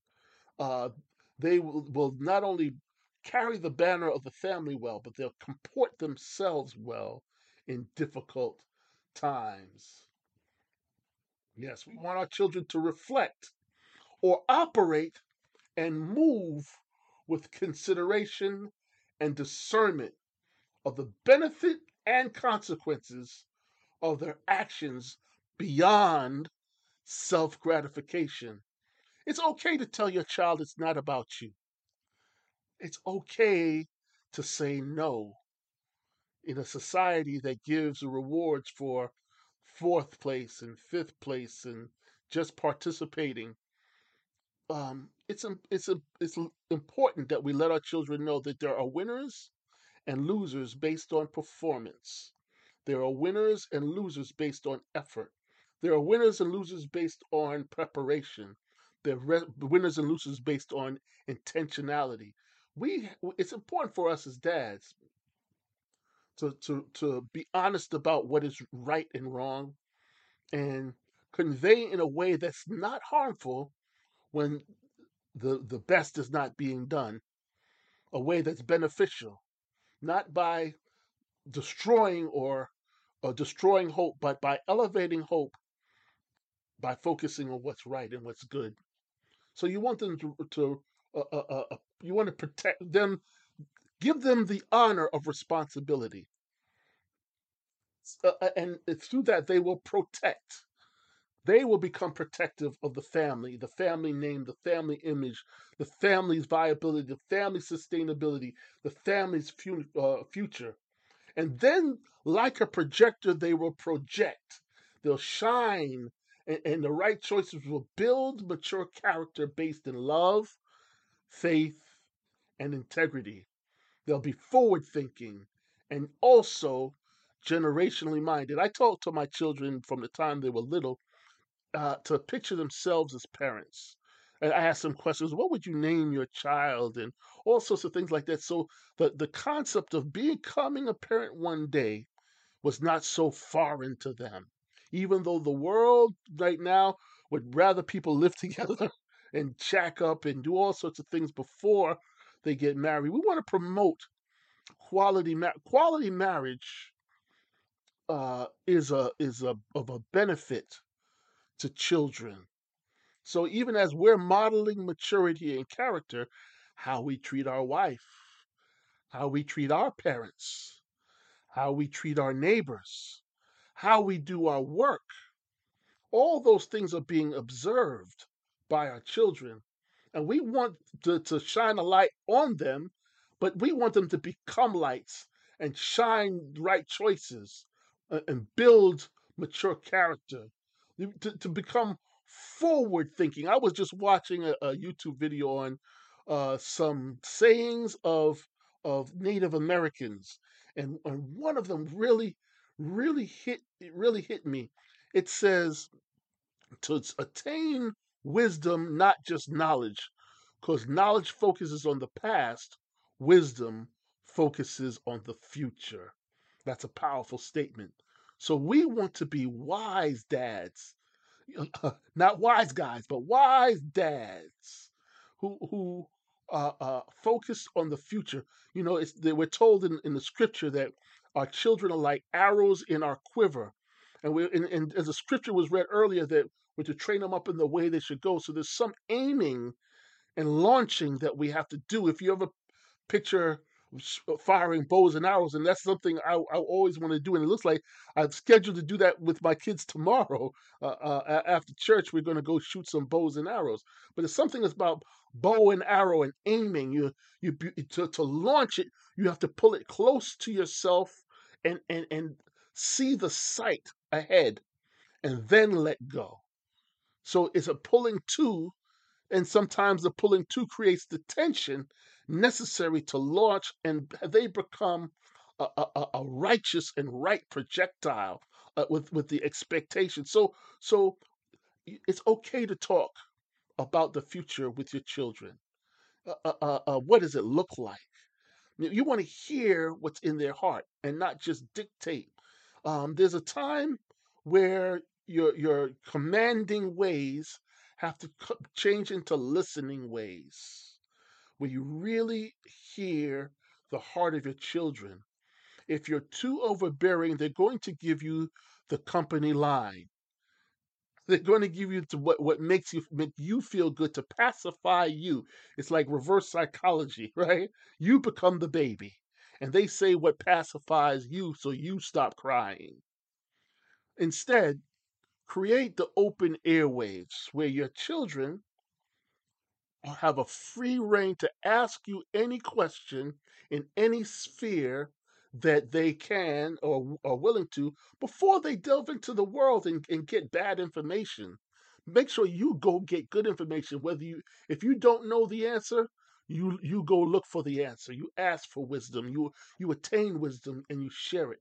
uh, 0.60 0.90
they 1.40 1.60
will, 1.60 1.86
will 1.92 2.16
not 2.20 2.44
only 2.44 2.76
carry 3.24 3.58
the 3.58 3.70
banner 3.70 4.10
of 4.10 4.24
the 4.24 4.32
family 4.32 4.76
well, 4.76 5.02
but 5.04 5.16
they'll 5.16 5.36
comport 5.40 5.98
themselves 5.98 6.76
well 6.78 7.24
in 7.68 7.86
difficult 7.96 8.64
times. 9.14 10.06
Yes, 11.58 11.86
we 11.86 11.98
want 11.98 12.18
our 12.18 12.26
children 12.26 12.66
to 12.70 12.80
reflect 12.80 13.52
or 14.22 14.42
operate 14.48 15.20
and 15.78 16.00
move 16.00 16.66
with 17.28 17.52
consideration 17.52 18.70
and 19.20 19.36
discernment 19.36 20.14
of 20.86 20.96
the 20.96 21.12
benefit 21.26 21.78
and 22.06 22.34
consequences 22.34 23.46
of 24.02 24.20
their 24.20 24.40
actions 24.48 25.18
beyond 25.58 26.50
self 27.04 27.60
gratification. 27.60 28.60
It's 29.26 29.40
okay 29.40 29.78
to 29.78 29.86
tell 29.86 30.10
your 30.10 30.24
child 30.24 30.62
it's 30.62 30.80
not 30.80 30.98
about 30.98 31.28
you. 31.42 31.52
It's 32.80 33.00
okay 33.06 33.86
to 34.34 34.44
say 34.44 34.82
no 34.82 35.34
in 36.46 36.58
a 36.58 36.66
society 36.66 37.40
that 37.44 37.64
gives 37.64 38.02
rewards 38.02 38.70
for 38.70 39.12
fourth 39.66 40.20
place 40.20 40.62
and 40.62 40.80
fifth 40.80 41.20
place 41.20 41.66
and 41.66 41.90
just 42.32 42.56
participating. 42.56 43.56
Um, 44.70 45.10
it's 45.30 45.46
it's 45.70 45.90
it's 46.20 46.38
important 46.72 47.30
that 47.30 47.44
we 47.44 47.54
let 47.54 47.72
our 47.72 47.80
children 47.80 48.26
know 48.26 48.40
that 48.42 48.60
there 48.60 48.78
are 48.78 48.88
winners 48.88 49.52
and 50.08 50.26
losers 50.26 50.74
based 50.74 51.14
on 51.14 51.28
performance. 51.28 52.34
There 52.86 53.02
are 53.02 53.12
winners 53.12 53.68
and 53.72 53.86
losers 53.86 54.32
based 54.32 54.66
on 54.66 54.82
effort. 54.96 55.32
There 55.82 55.94
are 55.94 56.00
winners 56.00 56.42
and 56.42 56.52
losers 56.52 56.88
based 56.88 57.24
on 57.32 57.66
preparation. 57.70 58.56
There 59.04 59.16
are 59.16 59.20
re- 59.20 59.42
winners 59.60 60.00
and 60.00 60.10
losers 60.10 60.40
based 60.40 60.74
on 60.74 61.00
intentionality. 61.30 62.34
We 62.76 63.10
it's 63.38 63.54
important 63.54 63.94
for 63.94 64.10
us 64.10 64.26
as 64.26 64.38
dads 64.38 64.96
to 66.38 66.54
to 66.62 66.86
to 66.96 67.28
be 67.34 67.46
honest 67.54 67.94
about 67.94 68.28
what 68.28 68.44
is 68.44 68.60
right 68.72 69.08
and 69.14 69.32
wrong 69.32 69.74
and 70.54 70.94
convey 71.34 71.92
in 71.92 72.00
a 72.00 72.08
way 72.08 72.36
that's 72.36 72.64
not 72.68 73.02
harmful 73.04 73.72
when 74.32 74.62
the 75.36 75.64
the 75.68 75.80
best 75.80 76.18
is 76.18 76.32
not 76.32 76.58
being 76.58 76.86
done 76.86 77.22
a 78.14 78.20
way 78.20 78.42
that's 78.42 78.62
beneficial 78.62 79.42
not 80.02 80.34
by 80.34 80.74
destroying 81.50 82.28
or, 82.28 82.70
or 83.22 83.34
destroying 83.34 83.90
hope 83.90 84.16
but 84.20 84.40
by 84.42 84.60
elevating 84.68 85.22
hope 85.22 85.56
by 86.80 86.96
focusing 86.96 87.50
on 87.50 87.62
what's 87.62 87.86
right 87.86 88.12
and 88.14 88.24
what's 88.24 88.44
good. 88.44 88.74
So 89.54 89.68
you 89.68 89.80
want 89.80 90.00
them 90.00 90.18
to, 90.20 90.36
to 90.52 90.82
uh, 91.16 91.24
uh, 91.34 91.44
uh, 91.50 91.64
uh 91.72 91.78
you 92.02 92.14
want 92.14 92.28
to 92.28 92.32
protect 92.32 92.92
them 92.92 93.22
give 94.00 94.22
them 94.22 94.46
the 94.46 94.62
honor 94.72 95.08
of 95.08 95.28
responsibility. 95.28 96.28
Uh, 98.24 98.32
uh, 98.42 98.50
and 98.56 98.80
through 99.02 99.24
that 99.24 99.48
they 99.48 99.60
will 99.60 99.78
protect 99.78 100.64
they 101.46 101.64
will 101.66 101.78
become 101.78 102.12
protective 102.12 102.76
of 102.84 102.94
the 102.94 103.02
family, 103.02 103.58
the 103.58 103.68
family 103.68 104.14
name, 104.14 104.44
the 104.44 104.56
family 104.64 104.98
image, 105.04 105.44
the 105.78 105.86
family's 105.86 106.46
viability, 106.46 107.08
the 107.08 107.20
family's 107.30 107.70
sustainability, 107.70 108.54
the 108.84 108.92
family's 108.92 109.50
fu- 109.50 109.86
uh, 109.98 110.24
future. 110.32 110.76
And 111.38 111.58
then, 111.60 112.00
like 112.26 112.60
a 112.62 112.68
projector, 112.68 113.34
they 113.34 113.54
will 113.54 113.72
project, 113.72 114.62
they'll 115.02 115.18
shine, 115.18 116.12
and, 116.48 116.60
and 116.66 116.84
the 116.84 116.92
right 116.92 117.22
choices 117.22 117.66
will 117.66 117.88
build 117.96 118.48
mature 118.48 118.88
character 119.02 119.48
based 119.48 119.88
in 119.88 119.96
love, 119.96 120.48
faith, 121.30 121.80
and 122.60 122.74
integrity. 122.74 123.46
They'll 124.06 124.20
be 124.20 124.34
forward 124.34 124.86
thinking 124.86 125.48
and 125.90 126.10
also 126.22 126.94
generationally 127.48 128.22
minded. 128.22 128.60
I 128.60 128.68
talk 128.68 129.02
to 129.02 129.12
my 129.12 129.26
children 129.28 129.82
from 129.82 130.02
the 130.02 130.10
time 130.10 130.42
they 130.42 130.50
were 130.50 130.62
little 130.62 131.00
uh, 131.74 131.96
to 132.06 132.20
picture 132.20 132.56
themselves 132.56 133.14
as 133.16 133.26
parents. 133.28 133.96
And 134.42 134.54
I 134.54 134.68
asked 134.68 134.84
them 134.84 134.94
questions, 134.94 135.34
what 135.34 135.52
would 135.52 135.66
you 135.66 135.76
name 135.76 136.14
your 136.14 136.28
child? 136.28 136.98
And 136.98 137.12
all 137.46 137.60
sorts 137.60 137.84
of 137.84 137.94
things 137.94 138.12
like 138.12 138.26
that. 138.28 138.42
So 138.42 138.68
the, 138.98 139.12
the 139.16 139.28
concept 139.28 139.94
of 139.94 140.14
becoming 140.14 140.88
a 140.88 140.94
parent 140.94 141.36
one 141.36 141.68
day 141.70 142.06
was 142.64 142.82
not 142.82 143.04
so 143.04 143.32
foreign 143.32 143.98
to 143.98 144.14
them. 144.14 144.46
Even 144.92 145.24
though 145.24 145.40
the 145.40 145.52
world 145.52 146.14
right 146.38 146.60
now 146.60 146.96
would 147.32 147.54
rather 147.56 147.84
people 147.84 148.16
live 148.16 148.36
together 148.38 148.90
and 149.34 149.56
jack 149.60 150.02
up 150.02 150.26
and 150.26 150.44
do 150.44 150.56
all 150.56 150.74
sorts 150.74 151.00
of 151.00 151.08
things 151.08 151.32
before 151.32 151.98
they 152.44 152.56
get 152.56 152.78
married. 152.78 153.12
We 153.12 153.20
want 153.20 153.46
to 153.46 153.50
promote 153.50 154.00
quality 154.90 155.36
ma- 155.36 155.52
quality 155.66 156.10
marriage 156.10 156.92
uh, 158.08 158.46
is 158.66 158.92
a 158.92 159.12
is 159.20 159.44
a 159.44 159.56
of 159.76 159.90
a 159.90 160.00
benefit 160.12 160.76
to 161.60 161.70
children. 161.70 162.48
So 163.24 163.48
even 163.48 163.76
as 163.76 163.94
we're 163.94 164.18
modeling 164.18 164.86
maturity 164.86 165.58
and 165.58 165.70
character, 165.70 166.28
how 166.76 167.02
we 167.02 167.18
treat 167.18 167.48
our 167.48 167.64
wife, 167.64 168.06
how 169.10 169.28
we 169.28 169.44
treat 169.44 169.72
our 169.72 169.92
parents, 169.92 170.82
how 171.50 171.72
we 171.72 171.88
treat 171.88 172.18
our 172.18 172.34
neighbors, 172.34 173.22
how 173.74 174.02
we 174.02 174.18
do 174.18 174.48
our 174.48 174.62
work, 174.62 175.04
all 176.12 176.42
those 176.42 176.66
things 176.66 176.94
are 176.94 177.02
being 177.02 177.34
observed 177.34 178.26
by 178.70 178.90
our 178.90 179.02
children. 179.02 179.62
And 180.14 180.28
we 180.28 180.40
want 180.40 180.76
to, 181.04 181.20
to 181.20 181.40
shine 181.40 181.78
a 181.78 181.84
light 181.84 182.12
on 182.28 182.56
them, 182.56 182.92
but 183.40 183.60
we 183.60 183.72
want 183.72 183.94
them 183.94 184.10
to 184.10 184.18
become 184.18 184.74
lights 184.74 185.28
and 185.60 185.78
shine 185.78 186.54
right 186.58 186.88
choices 186.88 187.66
uh, 188.10 188.22
and 188.28 188.48
build 188.56 189.10
mature 189.38 189.76
character 189.76 190.48
to, 191.22 191.38
to 191.38 191.50
become 191.50 191.98
forward 192.60 193.12
thinking. 193.18 193.48
I 193.48 193.58
was 193.58 193.74
just 193.74 193.94
watching 193.94 194.44
a, 194.44 194.54
a 194.62 194.76
YouTube 194.76 195.18
video 195.18 195.50
on 195.58 195.80
uh, 196.28 196.58
some 196.58 197.20
sayings 197.24 197.96
of 198.04 198.46
of 198.86 199.14
Native 199.16 199.54
Americans, 199.54 200.40
and, 200.76 200.98
and 201.04 201.24
one 201.36 201.58
of 201.58 201.68
them 201.68 201.90
really, 201.94 202.38
really 202.78 203.26
hit 203.26 203.62
it 203.80 203.94
really 203.94 204.22
hit 204.22 204.46
me. 204.46 204.70
It 205.14 205.28
says 205.28 205.90
to 206.82 207.02
attain 207.18 207.94
wisdom, 208.24 208.98
not 208.98 209.18
just 209.26 209.52
knowledge, 209.52 210.10
because 210.62 210.88
knowledge 210.88 211.32
focuses 211.32 211.86
on 211.86 212.00
the 212.00 212.08
past, 212.22 212.78
wisdom 213.18 213.88
focuses 214.28 215.00
on 215.08 215.22
the 215.26 215.34
future. 215.34 216.14
That's 216.66 216.84
a 216.84 216.90
powerful 216.90 217.38
statement. 217.38 217.94
So 218.40 218.56
we 218.56 218.86
want 218.86 219.16
to 219.16 219.26
be 219.26 219.46
wise 219.46 220.24
dads, 220.30 220.96
not 222.16 222.40
wise 222.40 222.72
guys, 222.72 223.06
but 223.08 223.24
wise 223.24 223.82
dads 223.82 224.92
who 225.40 225.58
who 225.70 226.08
uh, 226.52 226.72
uh, 226.82 227.02
focus 227.24 227.68
on 227.76 227.90
the 227.90 227.98
future. 227.98 228.46
You 228.74 228.84
know, 228.84 228.98
it's, 228.98 229.14
they, 229.14 229.34
we're 229.34 229.48
told 229.48 229.86
in, 229.86 230.00
in 230.06 230.14
the 230.14 230.22
scripture 230.22 230.70
that 230.72 230.94
our 231.36 231.46
children 231.46 231.92
are 231.92 231.98
like 231.98 232.24
arrows 232.34 232.84
in 232.88 233.04
our 233.04 233.20
quiver, 233.34 233.74
and 234.24 234.34
we 234.34 234.46
and, 234.52 234.66
and 234.66 234.94
as 234.96 235.08
the 235.08 235.14
scripture 235.14 235.54
was 235.54 235.72
read 235.72 235.86
earlier 235.92 236.26
that 236.28 236.46
we're 236.78 236.86
to 236.86 236.94
train 236.96 237.22
them 237.22 237.34
up 237.34 237.50
in 237.50 237.58
the 237.58 237.68
way 237.68 237.90
they 237.90 238.00
should 238.00 238.22
go. 238.22 238.40
So 238.40 238.54
there's 238.54 238.70
some 238.70 238.94
aiming 239.10 239.74
and 240.38 240.50
launching 240.50 241.18
that 241.18 241.38
we 241.38 241.52
have 241.52 241.68
to 241.70 241.82
do. 241.90 242.08
If 242.08 242.22
you 242.22 242.32
ever 242.32 242.48
picture 243.10 243.54
uh, 243.54 243.58
firing 244.40 244.84
bows 244.84 245.16
and 245.16 245.26
arrows, 245.26 245.56
and 245.56 245.66
that's 245.66 245.84
something 245.84 246.20
I, 246.26 246.34
I 246.34 246.58
always 246.58 247.00
want 247.00 247.14
to 247.14 247.20
do. 247.20 247.36
And 247.36 247.44
it 247.44 247.48
looks 247.48 247.66
like 247.66 247.82
I'm 248.16 248.32
scheduled 248.32 248.76
to 248.76 248.84
do 248.84 248.98
that 248.98 249.20
with 249.20 249.42
my 249.42 249.56
kids 249.56 249.86
tomorrow. 249.86 250.52
Uh, 250.82 250.96
uh, 251.02 251.42
after 251.46 251.74
church, 251.76 252.14
we're 252.14 252.22
going 252.22 252.38
to 252.38 252.42
go 252.42 252.58
shoot 252.58 252.88
some 252.88 253.04
bows 253.04 253.36
and 253.36 253.50
arrows. 253.50 253.84
But 254.16 254.24
it's 254.24 254.34
something 254.34 254.62
that's 254.62 254.74
about 254.74 255.04
bow 255.34 255.72
and 255.72 255.84
arrow 255.84 256.24
and 256.24 256.32
aiming. 256.46 256.94
You 256.94 257.12
you 257.42 257.52
to 257.92 258.08
to 258.08 258.24
launch 258.24 258.80
it, 258.80 258.88
you 259.18 259.28
have 259.28 259.40
to 259.40 259.50
pull 259.50 259.74
it 259.74 259.88
close 259.88 260.38
to 260.38 260.54
yourself 260.54 261.12
and 261.66 261.82
and 261.90 262.06
and 262.12 262.36
see 262.74 263.16
the 263.16 263.30
sight 263.30 263.90
ahead, 264.14 264.62
and 265.24 265.48
then 265.50 265.72
let 265.72 265.98
go. 266.08 266.40
So 267.24 267.52
it's 267.54 267.68
a 267.68 267.76
pulling 267.76 268.20
two 268.28 268.74
and 269.32 269.48
sometimes 269.48 270.04
the 270.04 270.12
pulling 270.12 270.46
two 270.50 270.68
creates 270.68 271.06
the 271.06 271.20
tension 271.30 271.88
necessary 272.28 273.02
to 273.04 273.18
launch, 273.18 273.74
and 273.84 274.12
they 274.28 274.48
become 274.48 275.12
a, 275.60 275.68
a, 275.78 276.06
a 276.16 276.24
righteous 276.26 276.92
and 276.98 277.10
right 277.12 277.44
projectile 277.50 278.42
uh, 278.78 278.86
with 278.90 279.12
with 279.14 279.28
the 279.28 279.44
expectation. 279.44 280.26
So 280.26 280.54
so 280.80 281.18
it's 282.08 282.22
okay 282.28 282.66
to 282.66 282.76
talk 282.76 283.12
about 283.78 284.14
the 284.14 284.22
future 284.22 284.70
with 284.70 284.94
your 284.94 285.04
children. 285.04 285.58
Uh, 286.28 286.34
uh, 286.46 286.54
uh, 286.62 286.80
uh, 286.88 287.00
what 287.00 287.22
does 287.22 287.36
it 287.36 287.44
look 287.44 287.78
like? 287.78 288.00
You, 288.78 288.90
you 288.90 289.04
want 289.04 289.22
to 289.22 289.28
hear 289.28 289.92
what's 289.92 290.20
in 290.22 290.38
their 290.38 290.54
heart 290.54 290.86
and 291.04 291.20
not 291.20 291.40
just 291.40 291.64
dictate. 291.74 292.32
Um, 292.86 293.16
there's 293.16 293.34
a 293.34 293.42
time 293.42 294.00
where 294.44 295.02
your 295.28 295.56
your 295.58 295.92
commanding 296.12 296.96
ways 296.96 297.60
have 298.00 298.18
to 298.18 298.32
change 298.76 299.12
into 299.12 299.36
listening 299.38 300.10
ways, 300.10 300.96
where 301.58 301.70
you 301.70 301.84
really 301.84 302.56
hear 302.96 303.54
the 303.92 304.00
heart 304.00 304.36
of 304.36 304.46
your 304.46 304.56
children. 304.56 305.24
If 305.88 306.10
you're 306.10 306.22
too 306.32 306.62
overbearing, 306.62 307.38
they're 307.38 307.50
going 307.50 307.80
to 307.80 307.94
give 307.94 308.24
you 308.24 308.52
the 308.90 309.00
company 309.00 309.54
line. 309.54 310.10
They're 311.28 311.38
going 311.38 311.62
to 311.62 311.70
give 311.70 311.94
you 311.94 312.02
to 312.08 312.18
what, 312.18 312.42
what 312.42 312.60
makes 312.60 312.92
you 312.92 313.06
make 313.10 313.32
you 313.38 313.62
feel 313.62 313.90
good 313.90 314.14
to 314.16 314.22
pacify 314.24 315.06
you. 315.06 315.46
It's 315.78 315.90
like 315.92 316.08
reverse 316.10 316.50
psychology, 316.50 317.32
right? 317.38 317.72
You 318.00 318.20
become 318.20 318.60
the 318.60 318.68
baby, 318.68 319.18
and 319.62 319.72
they 319.72 319.88
say 319.88 320.16
what 320.16 320.40
pacifies 320.40 321.26
you 321.26 321.54
so 321.54 321.72
you 321.72 322.02
stop 322.02 322.36
crying. 322.36 323.02
Instead, 324.18 324.84
create 325.50 325.98
the 325.98 326.08
open 326.16 326.58
airwaves 326.66 327.50
where 327.54 327.68
your 327.68 327.90
children 327.90 328.64
have 330.06 330.38
a 330.38 330.46
free 330.46 331.00
reign 331.00 331.36
to 331.36 331.50
ask 331.66 332.02
you 332.08 332.24
any 332.34 332.60
question 332.60 333.34
in 333.72 333.86
any 333.98 334.24
sphere 334.24 335.12
that 335.54 335.92
they 335.92 336.14
can 336.14 336.78
or 336.84 337.18
are 337.26 337.36
willing 337.36 337.68
to 337.72 337.94
before 338.20 338.62
they 338.62 338.76
delve 338.76 339.10
into 339.10 339.34
the 339.34 339.44
world 339.44 339.88
and, 339.88 340.06
and 340.10 340.28
get 340.28 340.52
bad 340.52 340.80
information. 340.80 341.58
Make 342.08 342.30
sure 342.30 342.46
you 342.46 342.76
go 342.80 343.00
get 343.02 343.30
good 343.30 343.48
information. 343.48 344.00
Whether 344.02 344.24
you 344.24 344.42
if 344.70 344.84
you 344.84 344.96
don't 344.96 345.28
know 345.28 345.46
the 345.48 345.68
answer, 345.68 346.10
you 346.48 346.80
you 346.82 347.04
go 347.04 347.20
look 347.20 347.46
for 347.46 347.64
the 347.64 347.84
answer. 347.84 348.14
You 348.14 348.32
ask 348.38 348.70
for 348.70 348.86
wisdom. 348.86 349.28
You 349.30 349.52
you 349.80 349.92
attain 349.92 350.40
wisdom 350.40 350.84
and 350.90 351.04
you 351.04 351.10
share 351.12 351.52
it. 351.52 351.60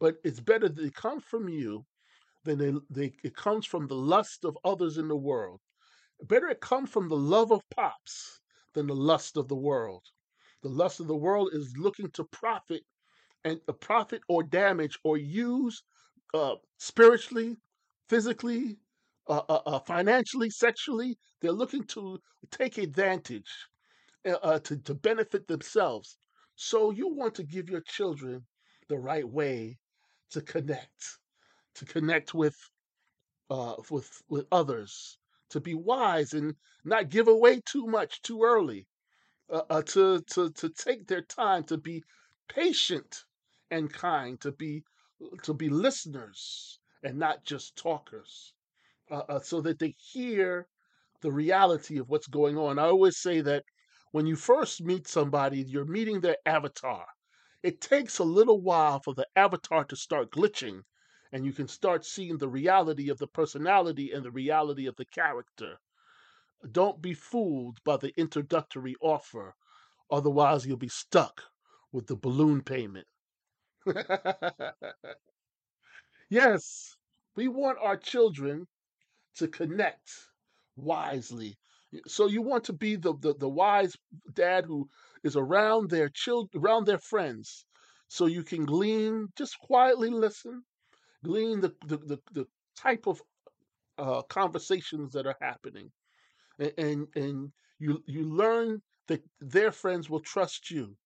But 0.00 0.16
it's 0.24 0.40
better 0.40 0.68
that 0.68 0.84
it 0.84 0.94
comes 0.94 1.24
from 1.24 1.48
you 1.48 1.84
than 2.46 2.58
they, 2.58 2.72
they, 2.88 3.12
it 3.22 3.36
comes 3.36 3.66
from 3.66 3.86
the 3.86 3.94
lust 3.94 4.44
of 4.44 4.56
others 4.64 4.96
in 4.96 5.08
the 5.08 5.16
world. 5.16 5.60
Better 6.22 6.48
it 6.48 6.60
come 6.60 6.86
from 6.86 7.08
the 7.08 7.16
love 7.16 7.52
of 7.52 7.68
pops 7.70 8.40
than 8.72 8.86
the 8.86 8.94
lust 8.94 9.36
of 9.36 9.48
the 9.48 9.56
world. 9.56 10.02
The 10.62 10.70
lust 10.70 11.00
of 11.00 11.06
the 11.06 11.16
world 11.16 11.50
is 11.52 11.76
looking 11.76 12.10
to 12.12 12.24
profit 12.24 12.82
and 13.44 13.60
uh, 13.68 13.72
profit 13.72 14.22
or 14.28 14.42
damage 14.42 14.98
or 15.04 15.16
use 15.16 15.82
uh, 16.34 16.56
spiritually, 16.78 17.56
physically, 18.08 18.78
uh, 19.28 19.42
uh, 19.48 19.60
uh, 19.66 19.78
financially, 19.80 20.50
sexually. 20.50 21.18
They're 21.40 21.52
looking 21.52 21.84
to 21.88 22.18
take 22.50 22.78
advantage 22.78 23.50
uh, 24.26 24.38
uh, 24.42 24.58
to, 24.60 24.76
to 24.78 24.94
benefit 24.94 25.46
themselves. 25.46 26.18
So 26.56 26.90
you 26.90 27.08
want 27.08 27.34
to 27.36 27.44
give 27.44 27.68
your 27.68 27.82
children 27.82 28.44
the 28.88 28.98
right 28.98 29.28
way 29.28 29.78
to 30.30 30.40
connect, 30.40 31.18
to 31.76 31.84
connect 31.84 32.34
with 32.34 32.56
uh, 33.50 33.76
with 33.90 34.22
with 34.28 34.46
others, 34.52 35.18
to 35.50 35.60
be 35.60 35.74
wise 35.74 36.32
and 36.32 36.54
not 36.84 37.10
give 37.10 37.28
away 37.28 37.60
too 37.64 37.86
much 37.86 38.22
too 38.22 38.42
early, 38.42 38.86
uh, 39.50 39.62
uh, 39.70 39.82
to 39.82 40.20
to 40.32 40.50
to 40.52 40.68
take 40.70 41.06
their 41.06 41.22
time, 41.22 41.64
to 41.64 41.76
be 41.76 42.02
patient 42.48 43.24
and 43.70 43.92
kind, 43.92 44.40
to 44.40 44.52
be 44.52 44.82
to 45.42 45.54
be 45.54 45.68
listeners 45.68 46.78
and 47.02 47.18
not 47.18 47.44
just 47.44 47.76
talkers, 47.76 48.54
uh, 49.10 49.22
uh, 49.28 49.40
so 49.40 49.60
that 49.60 49.78
they 49.78 49.94
hear 49.98 50.66
the 51.22 51.32
reality 51.32 51.98
of 51.98 52.08
what's 52.08 52.26
going 52.28 52.58
on. 52.58 52.78
I 52.78 52.84
always 52.84 53.18
say 53.18 53.40
that 53.42 53.64
when 54.12 54.26
you 54.26 54.36
first 54.36 54.82
meet 54.82 55.06
somebody, 55.06 55.62
you're 55.62 55.84
meeting 55.84 56.20
their 56.20 56.36
avatar. 56.46 57.06
It 57.62 57.80
takes 57.80 58.18
a 58.18 58.24
little 58.24 58.60
while 58.60 59.00
for 59.00 59.14
the 59.14 59.26
avatar 59.36 59.84
to 59.84 59.96
start 59.96 60.30
glitching, 60.30 60.82
and 61.32 61.44
you 61.44 61.52
can 61.52 61.68
start 61.68 62.04
seeing 62.04 62.38
the 62.38 62.48
reality 62.48 63.10
of 63.10 63.18
the 63.18 63.26
personality 63.26 64.12
and 64.12 64.24
the 64.24 64.30
reality 64.30 64.86
of 64.86 64.96
the 64.96 65.04
character. 65.04 65.78
Don't 66.72 67.02
be 67.02 67.14
fooled 67.14 67.82
by 67.84 67.96
the 67.96 68.12
introductory 68.18 68.96
offer, 69.00 69.54
otherwise, 70.10 70.66
you'll 70.66 70.76
be 70.76 70.88
stuck 70.88 71.42
with 71.92 72.06
the 72.06 72.16
balloon 72.16 72.62
payment. 72.62 73.06
yes, 76.30 76.96
we 77.36 77.48
want 77.48 77.78
our 77.80 77.96
children 77.96 78.66
to 79.36 79.48
connect 79.48 80.10
wisely. 80.76 81.56
So 82.06 82.26
you 82.26 82.42
want 82.42 82.64
to 82.64 82.72
be 82.72 82.96
the, 82.96 83.14
the, 83.20 83.34
the 83.34 83.48
wise 83.48 83.96
dad 84.32 84.64
who 84.64 84.88
is 85.22 85.36
around 85.36 85.90
their 85.90 86.08
children, 86.08 86.62
around 86.62 86.86
their 86.86 86.98
friends, 86.98 87.64
so 88.08 88.26
you 88.26 88.42
can 88.42 88.64
glean, 88.64 89.28
just 89.36 89.58
quietly 89.58 90.10
listen, 90.10 90.62
glean 91.26 91.60
the, 91.60 91.74
the, 91.86 91.98
the, 91.98 92.18
the 92.32 92.46
type 92.76 93.06
of 93.06 93.20
uh, 93.98 94.22
conversations 94.22 95.12
that 95.12 95.26
are 95.26 95.36
happening, 95.40 95.90
and, 96.58 96.72
and 96.78 97.08
and 97.16 97.52
you 97.78 98.02
you 98.06 98.24
learn 98.24 98.82
that 99.08 99.22
their 99.40 99.72
friends 99.72 100.10
will 100.10 100.20
trust 100.20 100.70
you. 100.70 100.96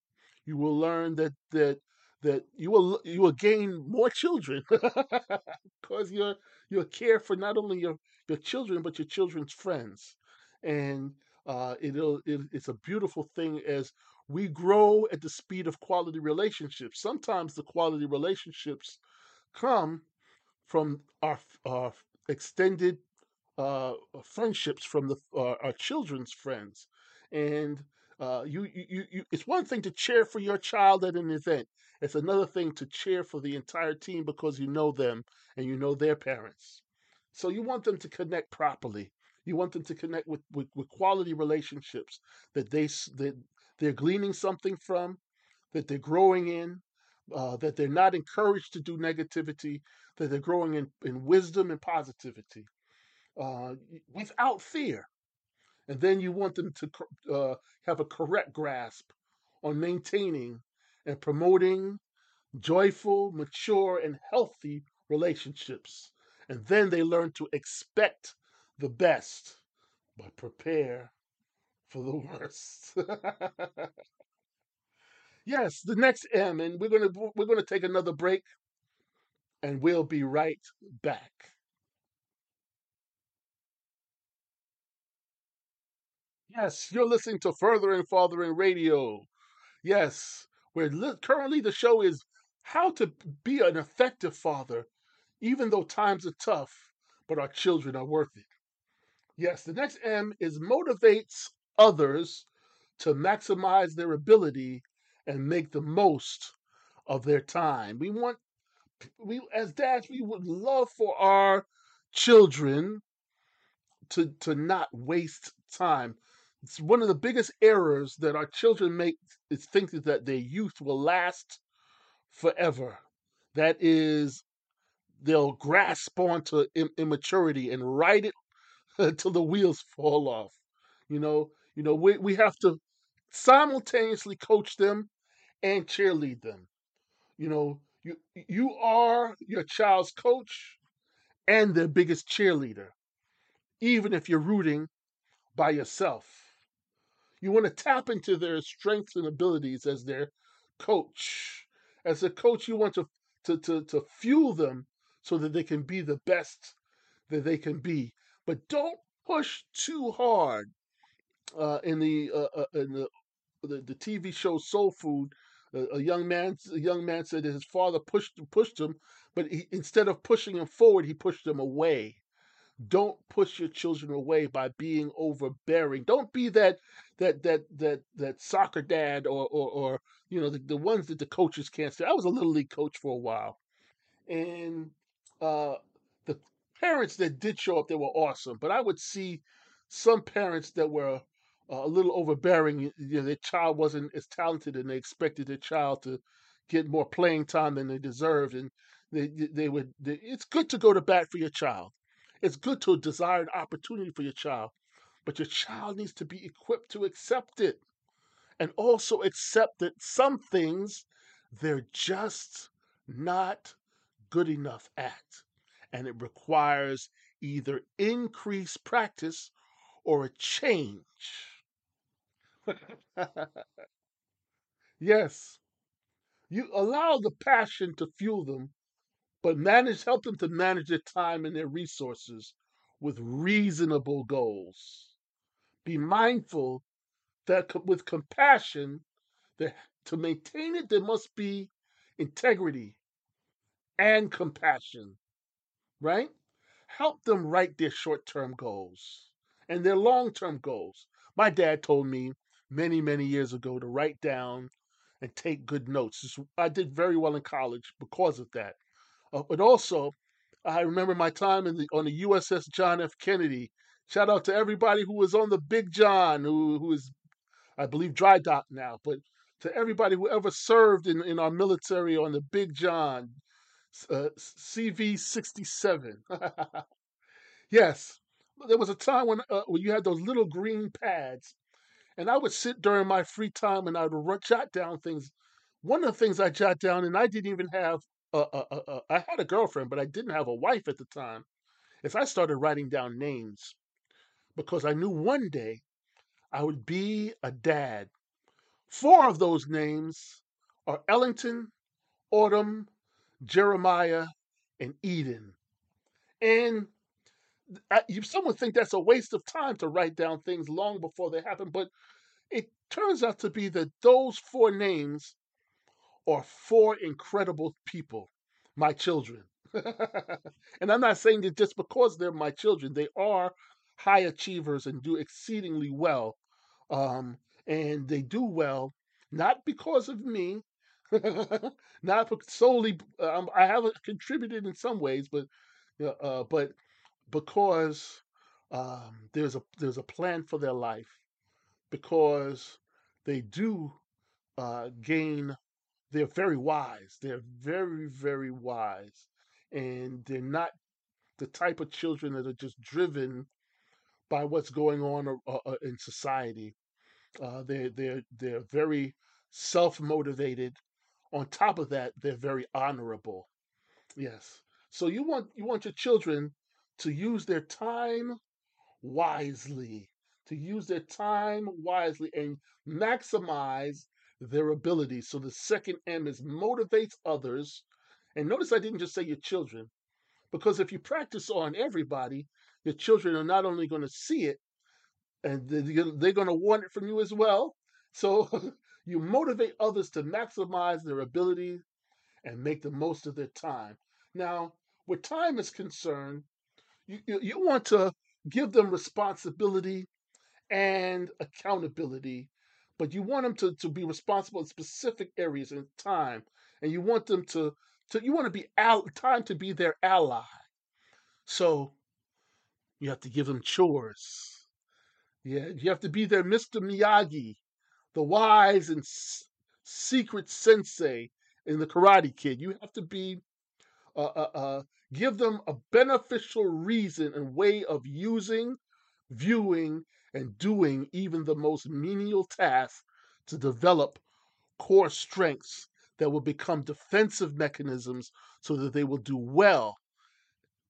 You 0.46 0.56
will 0.56 0.78
learn 0.78 1.16
that 1.16 1.34
that 1.52 1.78
that 2.22 2.44
you 2.56 2.70
will 2.70 3.00
you 3.04 3.20
will 3.22 3.32
gain 3.32 3.84
more 3.88 4.10
children 4.10 4.62
because 5.82 6.10
you're 6.12 6.36
you're 6.70 6.84
care 6.84 7.20
for 7.20 7.36
not 7.36 7.56
only 7.56 7.80
your 7.80 7.96
your 8.28 8.38
children 8.38 8.82
but 8.82 8.98
your 8.98 9.06
children's 9.06 9.52
friends, 9.52 10.16
and 10.62 11.12
uh, 11.46 11.74
it'll 11.80 12.20
it, 12.26 12.40
it's 12.52 12.68
a 12.68 12.74
beautiful 12.74 13.28
thing 13.36 13.60
as 13.66 13.92
we 14.28 14.48
grow 14.48 15.06
at 15.12 15.20
the 15.20 15.30
speed 15.30 15.66
of 15.66 15.80
quality 15.80 16.18
relationships. 16.20 17.00
Sometimes 17.00 17.54
the 17.54 17.62
quality 17.64 18.06
relationships 18.06 18.98
come 19.54 20.02
from 20.70 21.00
our 21.22 21.38
our 21.66 21.92
extended 22.28 22.98
uh, 23.58 23.94
friendships 24.24 24.84
from 24.84 25.08
the 25.08 25.16
uh, 25.36 25.56
our 25.64 25.72
children's 25.72 26.32
friends, 26.32 26.86
and 27.32 27.82
uh, 28.20 28.42
you, 28.46 28.62
you 28.74 29.04
you. 29.10 29.24
It's 29.32 29.46
one 29.46 29.64
thing 29.64 29.82
to 29.82 29.90
cheer 29.90 30.24
for 30.24 30.38
your 30.38 30.58
child 30.58 31.04
at 31.04 31.16
an 31.16 31.30
event. 31.30 31.66
It's 32.00 32.14
another 32.14 32.46
thing 32.46 32.72
to 32.72 32.86
cheer 32.86 33.24
for 33.24 33.40
the 33.40 33.56
entire 33.56 33.94
team 33.94 34.24
because 34.24 34.58
you 34.58 34.68
know 34.68 34.92
them 34.92 35.24
and 35.56 35.66
you 35.66 35.76
know 35.76 35.94
their 35.94 36.16
parents. 36.16 36.82
So 37.32 37.48
you 37.48 37.62
want 37.62 37.84
them 37.84 37.98
to 37.98 38.08
connect 38.08 38.50
properly. 38.50 39.12
You 39.44 39.56
want 39.56 39.72
them 39.72 39.84
to 39.84 39.94
connect 39.94 40.26
with, 40.26 40.40
with, 40.52 40.68
with 40.74 40.88
quality 40.88 41.34
relationships 41.34 42.20
that 42.54 42.70
they 42.70 42.86
that 43.16 43.34
they're 43.78 43.92
gleaning 43.92 44.32
something 44.32 44.76
from, 44.76 45.18
that 45.72 45.88
they're 45.88 45.98
growing 45.98 46.48
in, 46.48 46.80
uh, 47.34 47.56
that 47.58 47.76
they're 47.76 47.88
not 47.88 48.14
encouraged 48.14 48.72
to 48.74 48.80
do 48.80 48.98
negativity, 48.98 49.80
that 50.20 50.30
they're 50.30 50.40
growing 50.40 50.74
in, 50.74 50.88
in 51.04 51.24
wisdom 51.26 51.72
and 51.72 51.82
positivity 51.82 52.66
uh, 53.40 53.74
without 54.12 54.62
fear. 54.62 55.08
And 55.88 56.00
then 56.00 56.20
you 56.20 56.32
want 56.32 56.54
them 56.54 56.72
to 56.74 56.90
uh, 57.34 57.54
have 57.86 58.00
a 58.00 58.04
correct 58.04 58.52
grasp 58.52 59.10
on 59.64 59.80
maintaining 59.80 60.60
and 61.06 61.20
promoting 61.20 61.98
joyful, 62.60 63.32
mature, 63.32 64.00
and 64.04 64.18
healthy 64.30 64.84
relationships. 65.08 66.12
And 66.48 66.66
then 66.66 66.90
they 66.90 67.02
learn 67.02 67.32
to 67.32 67.48
expect 67.52 68.34
the 68.78 68.90
best, 68.90 69.58
but 70.16 70.36
prepare 70.36 71.12
for 71.88 72.02
the 72.02 72.16
worst. 72.40 72.96
yes, 75.44 75.82
the 75.82 75.96
next 75.96 76.26
M, 76.32 76.60
and 76.60 76.80
we're 76.80 76.88
gonna 76.90 77.10
we're 77.36 77.46
gonna 77.46 77.62
take 77.62 77.84
another 77.84 78.12
break, 78.12 78.42
and 79.62 79.80
we'll 79.80 80.04
be 80.04 80.22
right 80.22 80.60
back. 81.02 81.52
Yes, 86.50 86.92
you're 86.92 87.06
listening 87.08 87.38
to 87.40 87.52
Furthering 87.52 88.04
Fathering 88.04 88.54
Radio. 88.54 89.26
Yes, 89.84 90.48
where 90.74 90.90
li- 90.90 91.16
currently 91.22 91.60
the 91.60 91.72
show 91.72 92.02
is 92.02 92.24
how 92.62 92.90
to 92.92 93.08
be 93.44 93.60
an 93.60 93.76
effective 93.76 94.36
father, 94.36 94.88
even 95.40 95.70
though 95.70 95.84
times 95.84 96.26
are 96.26 96.32
tough, 96.44 96.90
but 97.28 97.38
our 97.38 97.48
children 97.48 97.96
are 97.96 98.04
worth 98.06 98.36
it. 98.36 98.46
Yes, 99.36 99.64
the 99.64 99.74
next 99.74 99.98
M 100.04 100.34
is 100.40 100.60
motivates 100.60 101.50
others 101.78 102.46
to 103.00 103.14
maximize 103.14 103.94
their 103.94 104.12
ability 104.12 104.82
and 105.26 105.48
make 105.48 105.72
the 105.72 105.82
most 105.82 106.54
of 107.06 107.24
their 107.24 107.40
time. 107.42 107.98
We 107.98 108.10
want 108.10 108.38
we 109.18 109.40
as 109.54 109.72
dads 109.72 110.08
we 110.08 110.20
would 110.22 110.44
love 110.44 110.90
for 110.90 111.16
our 111.18 111.66
children 112.12 113.02
to 114.10 114.26
to 114.40 114.54
not 114.54 114.88
waste 114.92 115.52
time. 115.72 116.16
It's 116.62 116.80
one 116.80 117.00
of 117.02 117.08
the 117.08 117.14
biggest 117.14 117.52
errors 117.62 118.16
that 118.16 118.36
our 118.36 118.46
children 118.46 118.96
make 118.96 119.16
is 119.48 119.66
thinking 119.66 120.02
that 120.02 120.26
their 120.26 120.36
youth 120.36 120.80
will 120.80 121.00
last 121.00 121.60
forever. 122.30 122.98
That 123.54 123.76
is, 123.80 124.44
they'll 125.22 125.52
grasp 125.52 126.18
onto 126.20 126.66
im- 126.74 126.90
immaturity 126.98 127.70
and 127.72 127.98
ride 127.98 128.26
it 128.26 128.34
until 128.98 129.32
the 129.32 129.42
wheels 129.42 129.84
fall 129.96 130.28
off. 130.28 130.54
You 131.08 131.20
know, 131.20 131.50
you 131.76 131.82
know, 131.82 131.94
we 131.94 132.18
we 132.18 132.36
have 132.36 132.56
to 132.62 132.80
simultaneously 133.30 134.36
coach 134.36 134.76
them 134.76 135.10
and 135.62 135.86
cheerlead 135.86 136.42
them. 136.42 136.68
You 137.38 137.48
know, 137.48 137.80
you 138.02 138.16
you 138.34 138.72
are 138.74 139.36
your 139.40 139.62
child's 139.62 140.12
coach 140.12 140.78
and 141.46 141.74
their 141.74 141.88
biggest 141.88 142.28
cheerleader, 142.28 142.88
even 143.80 144.12
if 144.12 144.28
you're 144.28 144.38
rooting 144.38 144.88
by 145.56 145.70
yourself. 145.70 146.26
You 147.40 147.52
want 147.52 147.66
to 147.66 147.70
tap 147.70 148.10
into 148.10 148.36
their 148.36 148.60
strengths 148.60 149.16
and 149.16 149.26
abilities 149.26 149.86
as 149.86 150.04
their 150.04 150.30
coach. 150.78 151.66
As 152.04 152.22
a 152.22 152.30
coach, 152.30 152.68
you 152.68 152.76
want 152.76 152.94
to, 152.94 153.08
to, 153.44 153.58
to, 153.58 153.84
to 153.84 154.04
fuel 154.08 154.54
them 154.54 154.86
so 155.22 155.38
that 155.38 155.52
they 155.52 155.62
can 155.64 155.82
be 155.82 156.00
the 156.02 156.20
best 156.26 156.74
that 157.30 157.44
they 157.44 157.58
can 157.58 157.78
be. 157.78 158.12
But 158.46 158.68
don't 158.68 158.98
push 159.26 159.62
too 159.72 160.10
hard. 160.12 160.70
Uh, 161.58 161.80
in 161.82 161.98
the 161.98 162.30
uh, 162.32 162.60
uh, 162.60 162.64
in 162.74 162.92
the, 162.92 163.08
the 163.64 163.82
the 163.82 163.94
TV 163.96 164.32
show 164.32 164.56
Soul 164.56 164.92
Food, 164.92 165.32
a, 165.74 166.00
young 166.00 166.26
man 166.26 166.56
a 166.72 166.78
young 166.78 167.04
man 167.04 167.24
said 167.24 167.44
that 167.44 167.52
his 167.52 167.64
father 167.64 167.98
pushed 167.98 168.40
pushed 168.50 168.78
him, 168.80 168.96
but 169.34 169.46
he, 169.46 169.66
instead 169.70 170.08
of 170.08 170.22
pushing 170.22 170.56
him 170.56 170.66
forward, 170.66 171.04
he 171.04 171.14
pushed 171.14 171.46
him 171.46 171.60
away. 171.60 172.16
Don't 172.88 173.18
push 173.28 173.60
your 173.60 173.68
children 173.68 174.10
away 174.12 174.46
by 174.46 174.68
being 174.68 175.10
overbearing. 175.16 176.04
Don't 176.04 176.32
be 176.32 176.48
that 176.50 176.78
that 177.18 177.42
that 177.42 177.64
that 177.78 178.02
that 178.16 178.40
soccer 178.40 178.82
dad 178.82 179.26
or 179.26 179.46
or, 179.48 179.70
or 179.70 180.00
you 180.28 180.40
know 180.40 180.50
the, 180.50 180.58
the 180.58 180.76
ones 180.76 181.06
that 181.06 181.18
the 181.18 181.26
coaches 181.26 181.68
can't 181.68 181.92
say. 181.92 182.04
I 182.04 182.12
was 182.12 182.24
a 182.24 182.30
little 182.30 182.50
league 182.50 182.70
coach 182.70 182.98
for 182.98 183.12
a 183.12 183.20
while, 183.20 183.58
and 184.28 184.90
uh, 185.40 185.74
the 186.24 186.38
parents 186.80 187.16
that 187.16 187.38
did 187.38 187.60
show 187.60 187.78
up 187.78 187.88
they 187.88 187.94
were 187.94 188.06
awesome. 188.06 188.56
But 188.58 188.70
I 188.70 188.80
would 188.80 188.98
see 188.98 189.42
some 189.88 190.22
parents 190.22 190.70
that 190.72 190.88
were 190.88 191.20
a 191.70 191.86
little 191.86 192.12
overbearing. 192.16 192.80
You 192.80 192.92
know, 192.98 193.22
their 193.22 193.36
child 193.36 193.78
wasn't 193.78 194.14
as 194.14 194.26
talented, 194.26 194.76
and 194.76 194.90
they 194.90 194.96
expected 194.96 195.46
their 195.46 195.56
child 195.56 196.02
to 196.04 196.20
get 196.68 196.88
more 196.88 197.06
playing 197.06 197.46
time 197.46 197.76
than 197.76 197.88
they 197.88 197.98
deserved, 197.98 198.54
and 198.54 198.70
they 199.12 199.28
they 199.28 199.68
would. 199.68 199.94
They, 200.00 200.14
it's 200.22 200.44
good 200.44 200.68
to 200.70 200.78
go 200.78 200.92
to 200.92 201.00
bat 201.00 201.30
for 201.30 201.38
your 201.38 201.50
child. 201.50 201.92
It's 202.42 202.56
good 202.56 202.80
to 202.82 202.98
desire 202.98 203.42
an 203.42 203.48
opportunity 203.54 204.10
for 204.10 204.22
your 204.22 204.32
child, 204.32 204.70
but 205.24 205.38
your 205.38 205.46
child 205.46 205.96
needs 205.98 206.12
to 206.14 206.24
be 206.24 206.44
equipped 206.44 206.90
to 206.92 207.04
accept 207.04 207.60
it, 207.60 207.80
and 208.60 208.72
also 208.76 209.22
accept 209.22 209.78
that 209.80 210.00
some 210.02 210.38
things 210.38 211.04
they're 211.60 211.86
just 211.92 212.70
not 213.08 213.74
good 214.30 214.48
enough 214.48 214.88
at, 214.96 215.24
and 215.92 216.06
it 216.08 216.20
requires 216.20 217.10
either 217.40 217.82
increased 217.98 218.84
practice 218.84 219.50
or 220.04 220.24
a 220.24 220.30
change. 220.38 221.59
Yes, 225.00 225.58
you 226.48 226.70
allow 226.74 227.18
the 227.18 227.30
passion 227.30 227.94
to 227.96 228.08
fuel 228.18 228.44
them, 228.44 228.70
but 229.42 229.56
manage 229.56 230.04
help 230.04 230.24
them 230.24 230.36
to 230.38 230.48
manage 230.48 230.88
their 230.88 230.98
time 230.98 231.44
and 231.44 231.56
their 231.56 231.66
resources 231.68 232.54
with 233.00 233.18
reasonable 233.20 234.24
goals. 234.24 235.14
Be 235.84 235.98
mindful 235.98 236.82
that 237.46 237.72
with 237.86 238.04
compassion, 238.04 239.00
that 239.58 239.74
to 240.06 240.16
maintain 240.16 240.76
it 240.76 240.88
there 240.88 241.00
must 241.00 241.34
be 241.36 241.68
integrity 242.18 242.94
and 243.98 244.30
compassion, 244.30 245.16
right? 246.00 246.30
Help 246.86 247.22
them 247.24 247.46
write 247.46 247.76
their 247.78 247.90
short-term 247.90 248.54
goals 248.56 249.30
and 249.68 249.84
their 249.84 249.96
long-term 249.96 250.58
goals. 250.58 251.06
My 251.36 251.50
dad 251.50 251.82
told 251.82 252.06
me 252.06 252.32
many, 252.70 253.00
many 253.00 253.24
years 253.24 253.52
ago 253.52 253.78
to 253.78 253.86
write 253.86 254.20
down 254.20 254.70
and 255.22 255.34
take 255.36 255.66
good 255.66 255.88
notes. 255.88 256.38
I 256.56 256.68
did 256.68 256.94
very 256.94 257.16
well 257.16 257.36
in 257.36 257.42
college 257.42 257.92
because 257.98 258.38
of 258.38 258.48
that. 258.54 258.74
Uh, 259.32 259.42
but 259.48 259.60
also, 259.60 260.14
I 260.64 260.80
remember 260.80 261.14
my 261.14 261.30
time 261.30 261.66
in 261.66 261.76
the 261.76 261.88
on 261.92 262.04
the 262.04 262.22
USS 262.22 262.68
John 262.70 263.00
F. 263.00 263.12
Kennedy. 263.18 263.70
Shout 264.08 264.28
out 264.28 264.44
to 264.46 264.54
everybody 264.54 265.04
who 265.04 265.14
was 265.14 265.34
on 265.34 265.50
the 265.50 265.58
Big 265.58 265.90
John, 265.92 266.44
who 266.44 266.78
who 266.78 266.92
is, 266.92 267.10
I 267.78 267.86
believe, 267.86 268.14
dry 268.14 268.38
dock 268.38 268.66
now. 268.70 268.98
But 269.04 269.18
to 269.60 269.74
everybody 269.74 270.16
who 270.16 270.28
ever 270.28 270.50
served 270.50 271.06
in, 271.06 271.22
in 271.22 271.38
our 271.38 271.50
military 271.50 272.16
on 272.16 272.32
the 272.32 272.40
Big 272.40 272.74
John, 272.74 273.30
uh, 274.10 274.28
CV 274.38 275.18
sixty 275.18 275.64
seven. 275.64 276.22
yes, 277.70 278.20
there 278.68 278.78
was 278.78 278.88
a 278.88 278.94
time 278.94 279.26
when 279.26 279.40
uh, 279.48 279.62
when 279.66 279.82
you 279.82 279.92
had 279.92 280.04
those 280.04 280.20
little 280.20 280.46
green 280.46 280.90
pads, 280.90 281.54
and 282.20 282.28
I 282.30 282.36
would 282.36 282.52
sit 282.52 282.82
during 282.82 283.08
my 283.08 283.22
free 283.22 283.48
time 283.48 283.86
and 283.86 283.96
I 283.96 284.06
would 284.06 284.42
jot 284.42 284.72
down 284.72 285.00
things. 285.00 285.32
One 285.80 286.04
of 286.04 286.12
the 286.12 286.18
things 286.18 286.38
I 286.38 286.50
jot 286.50 286.78
down, 286.78 287.06
and 287.06 287.16
I 287.16 287.26
didn't 287.26 287.50
even 287.50 287.68
have 287.68 288.00
a, 288.34 288.44
a, 288.52 288.64
a, 288.70 288.80
a 288.88 289.00
I 289.08 289.24
had 289.26 289.40
a 289.40 289.44
girlfriend, 289.44 289.88
but 289.88 289.98
I 289.98 290.04
didn't 290.04 290.34
have 290.34 290.46
a 290.46 290.54
wife 290.54 290.86
at 290.86 290.98
the 290.98 291.06
time. 291.06 291.44
Is 292.04 292.14
I 292.14 292.24
started 292.24 292.56
writing 292.56 292.90
down 292.90 293.18
names 293.18 293.74
because 294.54 294.84
I 294.84 294.92
knew 294.92 295.08
one 295.08 295.48
day 295.48 295.80
I 296.52 296.62
would 296.62 296.84
be 296.84 297.32
a 297.42 297.50
dad. 297.50 298.10
Four 298.90 299.26
of 299.26 299.38
those 299.38 299.66
names 299.66 300.42
are 300.86 301.02
Ellington, 301.08 301.68
Autumn, 302.30 302.86
Jeremiah, 303.46 304.26
and 304.78 304.92
Eden. 305.02 305.54
And 306.42 306.86
You, 308.08 308.22
some 308.22 308.44
would 308.46 308.58
think 308.58 308.74
that's 308.74 308.92
a 308.94 309.00
waste 309.00 309.32
of 309.34 309.44
time 309.44 309.76
to 309.78 309.88
write 309.88 310.16
down 310.16 310.40
things 310.42 310.68
long 310.68 311.00
before 311.00 311.30
they 311.30 311.42
happen, 311.42 311.70
but 311.70 311.88
it 312.50 312.70
turns 312.90 313.22
out 313.22 313.40
to 313.40 313.50
be 313.50 313.68
that 313.70 313.90
those 314.02 314.38
four 314.38 314.70
names 314.70 315.36
are 316.28 316.42
four 316.44 316.96
incredible 316.96 317.74
people, 317.86 318.30
my 318.76 318.92
children. 318.92 319.44
and 319.74 320.92
I'm 320.92 321.00
not 321.00 321.18
saying 321.18 321.42
that 321.42 321.56
just 321.56 321.76
because 321.76 322.16
they're 322.16 322.32
my 322.32 322.50
children, 322.50 322.92
they 322.94 323.08
are 323.16 323.52
high 323.96 324.20
achievers 324.20 324.86
and 324.86 325.02
do 325.02 325.16
exceedingly 325.16 325.90
well. 325.90 326.36
Um, 326.90 327.38
and 327.66 328.08
they 328.08 328.22
do 328.22 328.42
well 328.44 328.94
not 329.32 329.64
because 329.64 330.08
of 330.08 330.20
me, 330.20 330.60
not 332.02 332.30
solely. 332.50 332.98
Um, 333.20 333.48
I 333.54 333.66
haven't 333.66 334.02
contributed 334.04 334.66
in 334.66 334.74
some 334.74 335.00
ways, 335.00 335.28
but 335.28 335.46
uh, 336.00 336.08
uh, 336.22 336.44
but 336.44 336.72
because 337.30 338.22
um, 338.70 339.28
there's 339.32 339.56
a 339.56 339.62
there's 339.78 339.98
a 339.98 340.02
plan 340.02 340.42
for 340.42 340.58
their 340.58 340.72
life 340.72 341.18
because 341.90 342.78
they 343.24 343.40
do 343.40 343.92
uh, 344.58 344.88
gain 345.02 345.56
they're 346.12 346.26
very 346.26 346.56
wise 346.56 347.16
they're 347.22 347.42
very 347.60 348.06
very 348.08 348.50
wise 348.50 349.26
and 349.72 350.24
they're 350.24 350.40
not 350.40 350.70
the 351.38 351.46
type 351.46 351.80
of 351.80 351.90
children 351.90 352.34
that 352.34 352.46
are 352.46 352.52
just 352.52 352.80
driven 352.80 353.46
by 354.28 354.44
what's 354.44 354.70
going 354.70 355.02
on 355.02 355.40
uh, 355.46 355.58
uh, 355.66 355.74
in 355.82 355.98
society. 355.98 356.74
Uh, 357.42 357.62
they're 357.62 357.90
they're 357.90 358.22
they're 358.38 358.62
very 358.70 359.14
self-motivated. 359.50 360.76
On 361.32 361.46
top 361.46 361.78
of 361.78 361.90
that 361.90 362.12
they're 362.20 362.36
very 362.36 362.66
honorable. 362.74 363.48
Yes. 364.16 364.60
So 364.90 365.06
you 365.06 365.24
want 365.24 365.48
you 365.54 365.64
want 365.64 365.84
your 365.84 365.92
children 365.92 366.52
to 367.00 367.12
use 367.12 367.46
their 367.46 367.60
time 367.62 368.36
wisely, 369.02 370.08
to 370.46 370.56
use 370.56 370.86
their 370.86 371.00
time 371.00 371.68
wisely 371.82 372.30
and 372.34 372.58
maximize 372.88 374.04
their 374.40 374.70
abilities. 374.70 375.28
So 375.28 375.38
the 375.38 375.50
second 375.50 375.96
M 376.06 376.26
is 376.26 376.42
motivates 376.42 377.14
others. 377.24 377.82
And 378.36 378.48
notice 378.48 378.72
I 378.72 378.78
didn't 378.78 379.00
just 379.00 379.14
say 379.14 379.22
your 379.22 379.36
children, 379.36 379.90
because 380.52 380.80
if 380.80 380.92
you 380.92 380.98
practice 380.98 381.50
on 381.50 381.74
everybody, 381.74 382.46
your 382.84 382.94
children 382.94 383.34
are 383.34 383.44
not 383.44 383.64
only 383.64 383.86
going 383.86 384.02
to 384.02 384.08
see 384.08 384.44
it, 384.44 384.58
and 385.42 385.68
they're 385.68 386.32
going 386.32 386.48
to 386.48 386.54
want 386.54 386.84
it 386.84 386.92
from 386.92 387.06
you 387.08 387.20
as 387.20 387.32
well. 387.32 387.74
So 388.12 388.48
you 389.06 389.18
motivate 389.18 389.74
others 389.80 390.10
to 390.10 390.22
maximize 390.22 391.02
their 391.02 391.20
ability 391.20 391.80
and 392.44 392.62
make 392.62 392.82
the 392.82 392.90
most 392.90 393.26
of 393.26 393.34
their 393.34 393.48
time. 393.48 393.96
Now, 394.34 394.72
where 395.06 395.18
time 395.18 395.58
is 395.58 395.70
concerned, 395.70 396.44
you, 397.26 397.40
you, 397.42 397.66
want 397.66 397.86
to 397.86 398.12
give 398.48 398.72
them 398.72 398.90
responsibility 398.90 400.06
and 400.70 401.30
accountability, 401.40 402.48
but 402.98 403.12
you 403.12 403.22
want 403.22 403.44
them 403.44 403.54
to, 403.56 403.74
to 403.76 403.88
be 403.88 404.04
responsible 404.04 404.60
in 404.60 404.66
specific 404.66 405.30
areas 405.36 405.72
and 405.72 405.86
time, 405.98 406.42
and 406.82 406.92
you 406.92 407.00
want 407.00 407.26
them 407.26 407.44
to, 407.46 407.74
to 408.10 408.22
you 408.22 408.32
want 408.32 408.46
to 408.46 408.50
be 408.50 408.66
al- 408.78 409.06
time 409.14 409.42
to 409.44 409.54
be 409.54 409.72
their 409.72 409.96
ally. 410.02 410.42
So 411.44 411.92
you 413.00 413.08
have 413.08 413.20
to 413.20 413.30
give 413.30 413.46
them 413.46 413.62
chores. 413.62 414.66
Yeah, 415.42 415.68
you 415.74 415.90
have 415.90 416.00
to 416.00 416.08
be 416.08 416.26
their 416.26 416.44
Mr. 416.44 416.80
Miyagi, 416.80 417.56
the 418.14 418.22
wise 418.22 418.90
and 418.90 419.00
s- 419.00 419.44
secret 419.82 420.50
sensei 420.50 421.30
in 421.66 421.78
the 421.78 421.86
Karate 421.86 422.34
Kid. 422.36 422.60
You 422.60 422.76
have 422.80 422.92
to 422.92 423.02
be 423.02 423.40
uh, 424.16 424.20
uh, 424.36 424.50
uh, 424.54 424.82
give 425.12 425.38
them 425.38 425.60
a 425.66 425.74
beneficial 425.92 426.64
reason 426.64 427.32
and 427.34 427.54
way 427.54 427.84
of 427.84 428.06
using, 428.06 428.76
viewing, 429.30 430.04
and 430.34 430.56
doing 430.58 431.08
even 431.12 431.44
the 431.44 431.54
most 431.54 431.88
menial 431.88 432.44
tasks 432.44 433.02
to 433.46 433.58
develop 433.58 434.18
core 434.78 435.10
strengths 435.10 435.88
that 436.18 436.30
will 436.30 436.40
become 436.40 436.82
defensive 436.82 437.54
mechanisms 437.56 438.32
so 438.60 438.76
that 438.76 438.92
they 438.92 439.04
will 439.04 439.18
do 439.18 439.36
well 439.36 439.96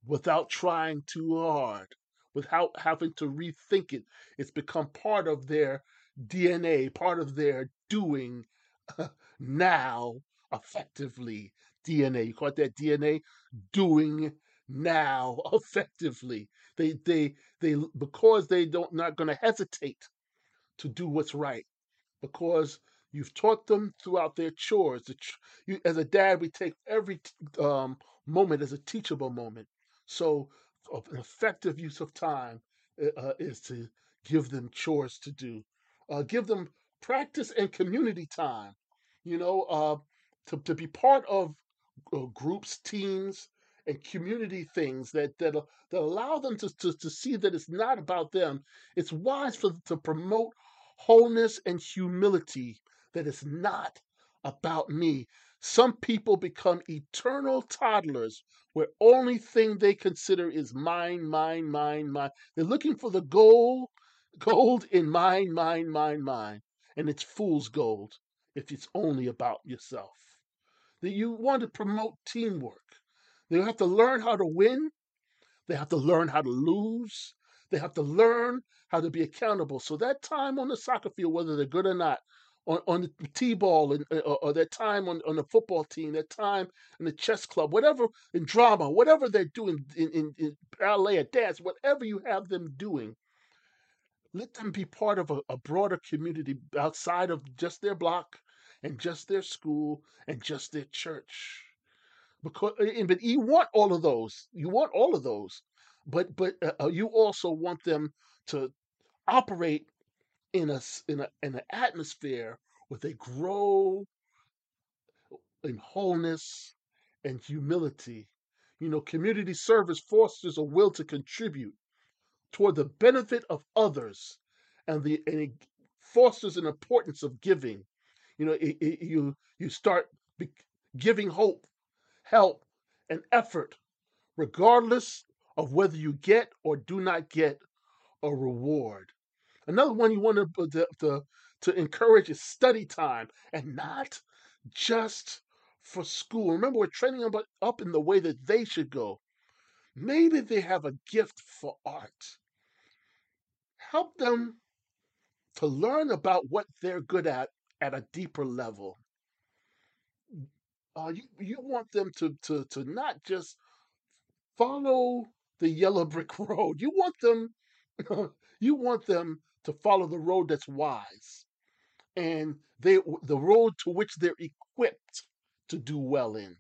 without 0.07 0.51
trying 0.51 1.03
too 1.07 1.39
hard, 1.39 1.95
without 2.35 2.71
having 2.81 3.13
to 3.15 3.27
rethink 3.31 3.93
it. 3.93 4.05
It's 4.39 4.51
become 4.51 4.89
part 4.89 5.29
of 5.29 5.47
their 5.47 5.83
DNA, 6.27 6.89
part 6.95 7.21
of 7.21 7.35
their 7.35 7.71
doing 7.89 8.47
now 9.41 10.23
effectively. 10.53 11.53
DNA. 11.91 12.23
You 12.25 12.35
call 12.35 12.53
that 12.57 12.75
DNA? 12.77 13.23
Doing 13.73 14.33
now 14.69 15.39
effectively. 15.53 16.49
They 16.77 16.95
they 17.05 17.35
they 17.61 17.77
because 17.99 18.49
they 18.49 18.67
don't 18.67 18.93
not 18.93 19.17
going 19.17 19.29
to 19.29 19.35
hesitate 19.41 20.03
to 20.79 20.89
do 20.89 21.09
what's 21.09 21.35
right 21.35 21.67
because 22.23 22.81
you've 23.13 23.35
taught 23.35 23.67
them 23.67 23.95
throughout 24.03 24.37
their 24.37 24.51
chores. 24.53 25.05
The 25.05 25.15
ch- 25.15 25.39
you, 25.67 25.81
as 25.85 25.97
a 25.99 26.05
dad, 26.05 26.41
we 26.41 26.51
take 26.51 26.75
every 26.89 27.19
t- 27.19 27.33
um, 27.61 27.99
moment 28.27 28.63
as 28.63 28.73
a 28.73 28.79
teachable 28.79 29.31
moment. 29.31 29.69
So, 30.07 30.49
of 30.93 31.07
an 31.13 31.19
effective 31.19 31.79
use 31.81 32.01
of 32.01 32.15
time 32.15 32.61
uh, 33.03 33.09
uh, 33.21 33.35
is 33.39 33.61
to 33.63 33.89
give 34.25 34.51
them 34.51 34.71
chores 34.73 35.19
to 35.21 35.33
do, 35.33 35.65
uh, 36.11 36.23
give 36.23 36.47
them 36.47 36.69
practice 37.03 37.53
and 37.53 37.73
community 37.73 38.27
time. 38.27 38.75
You 39.25 39.39
know, 39.39 39.63
uh, 39.63 39.97
to 40.49 40.59
to 40.59 40.75
be 40.75 40.87
part 40.89 41.25
of 41.29 41.55
uh, 42.13 42.27
groups, 42.35 42.79
teams, 42.79 43.49
and 43.87 44.03
community 44.05 44.65
things 44.75 45.11
that 45.13 45.37
that 45.39 45.57
uh, 45.57 45.63
that 45.91 46.01
allow 46.01 46.39
them 46.39 46.57
to, 46.59 46.69
to 46.79 46.93
to 46.93 47.11
see 47.11 47.37
that 47.37 47.55
it's 47.55 47.69
not 47.69 47.99
about 47.99 48.33
them. 48.33 48.65
It's 48.97 49.13
wise 49.13 49.57
for 49.57 49.73
to 49.87 49.97
promote 49.97 50.53
wholeness 50.97 51.61
and 51.67 51.81
humility. 51.81 52.79
That 53.15 53.27
it's 53.27 53.45
not 53.45 54.01
about 54.45 54.89
me. 54.91 55.27
Some 55.61 55.97
people 55.97 56.37
become 56.37 56.81
eternal 56.89 57.63
toddlers 57.63 58.43
where 58.73 58.89
only 59.01 59.39
thing 59.39 59.79
they 59.79 59.95
consider 59.95 60.49
is 60.49 60.73
mine, 60.75 61.25
mine, 61.27 61.67
mine, 61.67 62.11
mine. 62.11 62.31
They're 62.55 62.65
looking 62.65 62.97
for 62.97 63.11
the 63.11 63.23
gold, 63.23 63.89
gold 64.39 64.85
in 64.93 65.09
mine, 65.11 65.53
mine, 65.53 65.89
mine, 65.91 66.23
mine. 66.23 66.63
And 66.97 67.09
it's 67.11 67.23
fool's 67.23 67.69
gold 67.69 68.19
if 68.55 68.71
it's 68.73 68.89
only 68.95 69.27
about 69.27 69.61
yourself. 69.65 70.30
That 71.03 71.11
you 71.11 71.33
want 71.33 71.63
to 71.63 71.69
promote 71.69 72.15
teamwork. 72.27 72.77
They 73.49 73.61
have 73.61 73.79
to 73.79 73.87
learn 73.87 74.21
how 74.21 74.37
to 74.37 74.45
win. 74.45 74.91
They 75.69 75.77
have 75.77 75.89
to 75.91 75.97
learn 75.97 76.29
how 76.29 76.43
to 76.43 76.51
lose. 76.51 77.35
They 77.71 77.79
have 77.79 77.95
to 77.95 78.03
learn 78.03 78.61
how 78.89 79.01
to 79.01 79.11
be 79.11 79.23
accountable. 79.23 79.81
So 79.81 79.97
that 79.99 80.23
time 80.23 80.59
on 80.59 80.69
the 80.69 80.77
soccer 80.77 81.11
field, 81.11 81.33
whether 81.33 81.57
they're 81.57 81.67
good 81.67 81.87
or 81.87 81.95
not, 81.95 82.19
on, 82.67 82.81
on 82.87 83.03
the 83.03 83.29
t-ball 83.29 83.93
and, 83.93 84.05
or, 84.11 84.39
or 84.43 84.53
that 84.53 84.71
time 84.71 85.09
on, 85.09 85.21
on 85.27 85.37
the 85.37 85.45
football 85.45 85.85
team, 85.85 86.13
that 86.13 86.31
time 86.31 86.69
in 86.99 87.07
the 87.07 87.13
chess 87.13 87.47
club, 87.47 87.73
whatever 87.73 88.07
in 88.35 88.45
drama, 88.45 88.91
whatever 88.91 89.29
they're 89.29 89.45
doing 89.47 89.85
in, 89.97 90.11
in, 90.11 90.35
in 90.39 90.57
ballet 90.79 91.19
or 91.19 91.25
dance, 91.25 91.61
whatever 91.61 92.05
you 92.05 92.21
have 92.27 92.49
them 92.49 92.73
doing, 92.77 93.15
let 94.35 94.53
them 94.55 94.71
be 94.71 94.85
part 94.85 95.19
of 95.19 95.31
a, 95.31 95.41
a 95.49 95.57
broader 95.57 96.01
community 96.09 96.57
outside 96.79 97.31
of 97.31 97.43
just 97.57 97.81
their 97.81 97.95
block 97.95 98.37
and 98.83 98.99
just 98.99 99.29
their 99.29 99.43
school 99.43 100.03
and 100.27 100.43
just 100.43 100.73
their 100.73 100.87
church. 100.93 101.65
Because 102.43 102.73
but 103.07 103.23
you 103.23 103.41
want 103.41 103.69
all 103.75 103.93
of 103.93 104.03
those. 104.03 104.49
You 104.53 104.69
want 104.71 104.93
all 104.95 105.15
of 105.15 105.23
those. 105.23 105.63
But 106.07 106.35
but 106.37 106.55
uh, 106.63 106.73
uh, 106.81 106.89
you 106.89 107.07
also 107.09 107.51
want 107.51 107.85
them 107.85 108.13
to 108.49 108.73
operate 109.29 109.87
in 110.53 110.71
a 110.71 110.81
in 111.09 111.21
a 111.21 111.29
in 111.43 111.55
an 111.57 111.63
atmosphere 111.71 112.59
where 112.89 113.01
they 113.01 113.13
grow 113.15 114.07
in 115.65 115.77
wholeness 115.79 116.75
and 117.25 117.41
humility. 117.41 118.29
You 118.79 118.89
know 118.89 119.01
community 119.03 119.55
service 119.55 120.01
fosters 120.01 120.57
a 120.57 120.63
will 120.63 120.91
to 120.93 121.05
contribute 121.05 121.75
toward 122.53 122.77
the 122.77 122.87
benefit 122.87 123.45
of 123.51 123.63
others 123.77 124.39
and 124.89 125.03
the 125.05 125.23
and 125.27 125.41
it 125.41 125.53
fosters 126.01 126.57
an 126.57 126.67
importance 126.67 127.23
of 127.23 127.41
giving 127.43 127.85
you 128.41 128.47
know 128.47 128.53
it, 128.53 128.79
it, 128.81 129.03
you 129.03 129.37
you 129.59 129.69
start 129.69 130.07
be, 130.39 130.51
giving 130.97 131.29
hope 131.29 131.67
help 132.23 132.65
and 133.11 133.21
effort 133.33 133.77
regardless 134.39 135.25
of 135.59 135.75
whether 135.75 135.97
you 135.97 136.15
get 136.15 136.49
or 136.65 136.77
do 136.77 137.01
not 137.03 137.29
get 137.29 137.59
a 138.23 138.31
reward. 138.31 139.13
Another 139.67 139.93
one 139.93 140.11
you 140.11 140.21
want 140.21 140.39
to 140.39 140.69
to, 140.69 140.87
to, 141.01 141.23
to 141.61 141.75
encourage 141.79 142.31
is 142.31 142.41
study 142.41 142.87
time 142.87 143.29
and 143.53 143.77
not 143.77 144.19
just 144.75 145.43
for 145.83 146.03
school. 146.03 146.53
Remember 146.53 146.79
we're 146.79 146.87
training 146.87 147.21
them 147.21 147.35
up 147.61 147.83
in 147.83 147.93
the 147.93 148.01
way 148.01 148.21
that 148.21 148.47
they 148.47 148.65
should 148.65 148.89
go. 148.89 149.21
Maybe 149.95 150.41
they 150.41 150.63
have 150.63 150.87
a 150.87 150.97
gift 151.11 151.39
for 151.41 151.77
art. 151.85 152.39
Help 153.77 154.17
them 154.17 154.57
to 155.57 155.67
learn 155.67 156.11
about 156.11 156.49
what 156.49 156.67
they're 156.81 157.03
good 157.03 157.27
at 157.27 157.51
at 157.81 157.95
a 157.95 158.05
deeper 158.13 158.45
level. 158.45 158.99
Uh, 160.97 161.09
you 161.15 161.23
you 161.39 161.59
want 161.61 161.91
them 161.93 162.11
to 162.17 162.37
to 162.43 162.65
to 162.67 162.85
not 162.85 163.23
just 163.25 163.57
follow 164.59 165.27
the 165.61 165.69
yellow 165.69 166.05
brick 166.05 166.39
road. 166.41 166.81
You 166.81 166.91
want 166.91 167.15
them 167.23 167.55
you 168.61 168.75
want 168.77 169.07
them 169.07 169.43
to 169.65 169.73
follow 169.73 170.07
the 170.07 170.19
road 170.19 170.49
that's 170.49 170.69
wise 170.69 171.45
and 172.17 172.57
they 172.81 172.99
the 173.25 173.39
road 173.39 173.75
to 173.79 173.91
which 173.91 174.17
they're 174.17 174.35
equipped 174.39 175.25
to 175.69 175.79
do 175.79 175.99
well 175.99 176.37
in. 176.37 176.57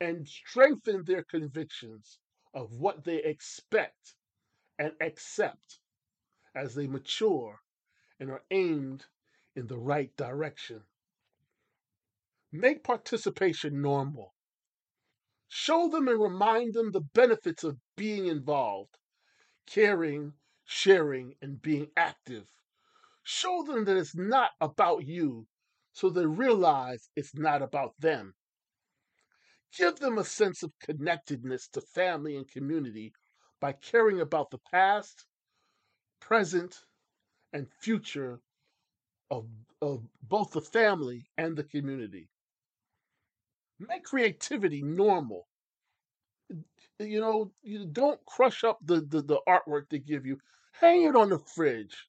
and 0.01 0.29
strengthen 0.29 1.05
their 1.05 1.25
convictions 1.25 2.19
of 2.53 2.71
what 2.73 3.05
they 3.05 3.23
expect 3.23 4.15
and 4.79 4.93
accept 5.01 5.81
as 6.55 6.75
they 6.75 6.87
mature 6.87 7.61
and 8.21 8.31
are 8.31 8.45
aimed 8.51 9.07
in 9.57 9.67
the 9.67 9.79
right 9.79 10.17
direction. 10.17 10.83
Make 12.53 12.85
participation 12.85 13.83
normal. 13.83 14.35
Show 15.49 15.89
them 15.89 16.09
and 16.09 16.21
remind 16.21 16.75
them 16.75 16.91
the 16.91 17.01
benefits 17.01 17.65
of 17.65 17.79
being 17.97 18.27
involved, 18.27 18.97
caring, 19.67 20.35
sharing, 20.65 21.35
and 21.43 21.61
being 21.61 21.91
active. 21.97 22.47
Show 23.23 23.63
them 23.63 23.85
that 23.85 23.97
it's 23.97 24.15
not 24.15 24.51
about 24.61 25.07
you 25.07 25.47
so 25.93 26.11
they 26.11 26.27
realize 26.27 27.09
it's 27.15 27.35
not 27.35 27.63
about 27.63 27.95
them. 28.01 28.35
Give 29.77 29.97
them 29.97 30.19
a 30.19 30.25
sense 30.25 30.63
of 30.63 30.73
connectedness 30.81 31.69
to 31.69 31.81
family 31.81 32.37
and 32.37 32.49
community 32.49 33.13
by 33.61 33.73
caring 33.73 34.21
about 34.21 34.51
the 34.51 34.59
past, 34.71 35.25
present, 36.27 36.85
and 37.53 37.68
future 37.81 38.41
of, 39.31 39.47
of 39.83 40.03
both 40.22 40.53
the 40.53 40.61
family 40.61 41.27
and 41.37 41.57
the 41.57 41.64
community. 41.64 42.29
Make 43.79 44.05
creativity 44.05 44.83
normal. 44.83 45.47
You 46.99 47.20
know, 47.20 47.53
you 47.62 47.87
don't 47.87 48.25
crush 48.25 48.64
up 48.64 48.79
the, 48.83 49.01
the, 49.01 49.20
the 49.22 49.41
artwork 49.49 49.89
they 49.91 49.99
give 49.99 50.25
you. 50.25 50.39
Hang 50.72 51.03
it 51.03 51.16
on 51.16 51.29
the 51.29 51.39
fridge. 51.39 52.09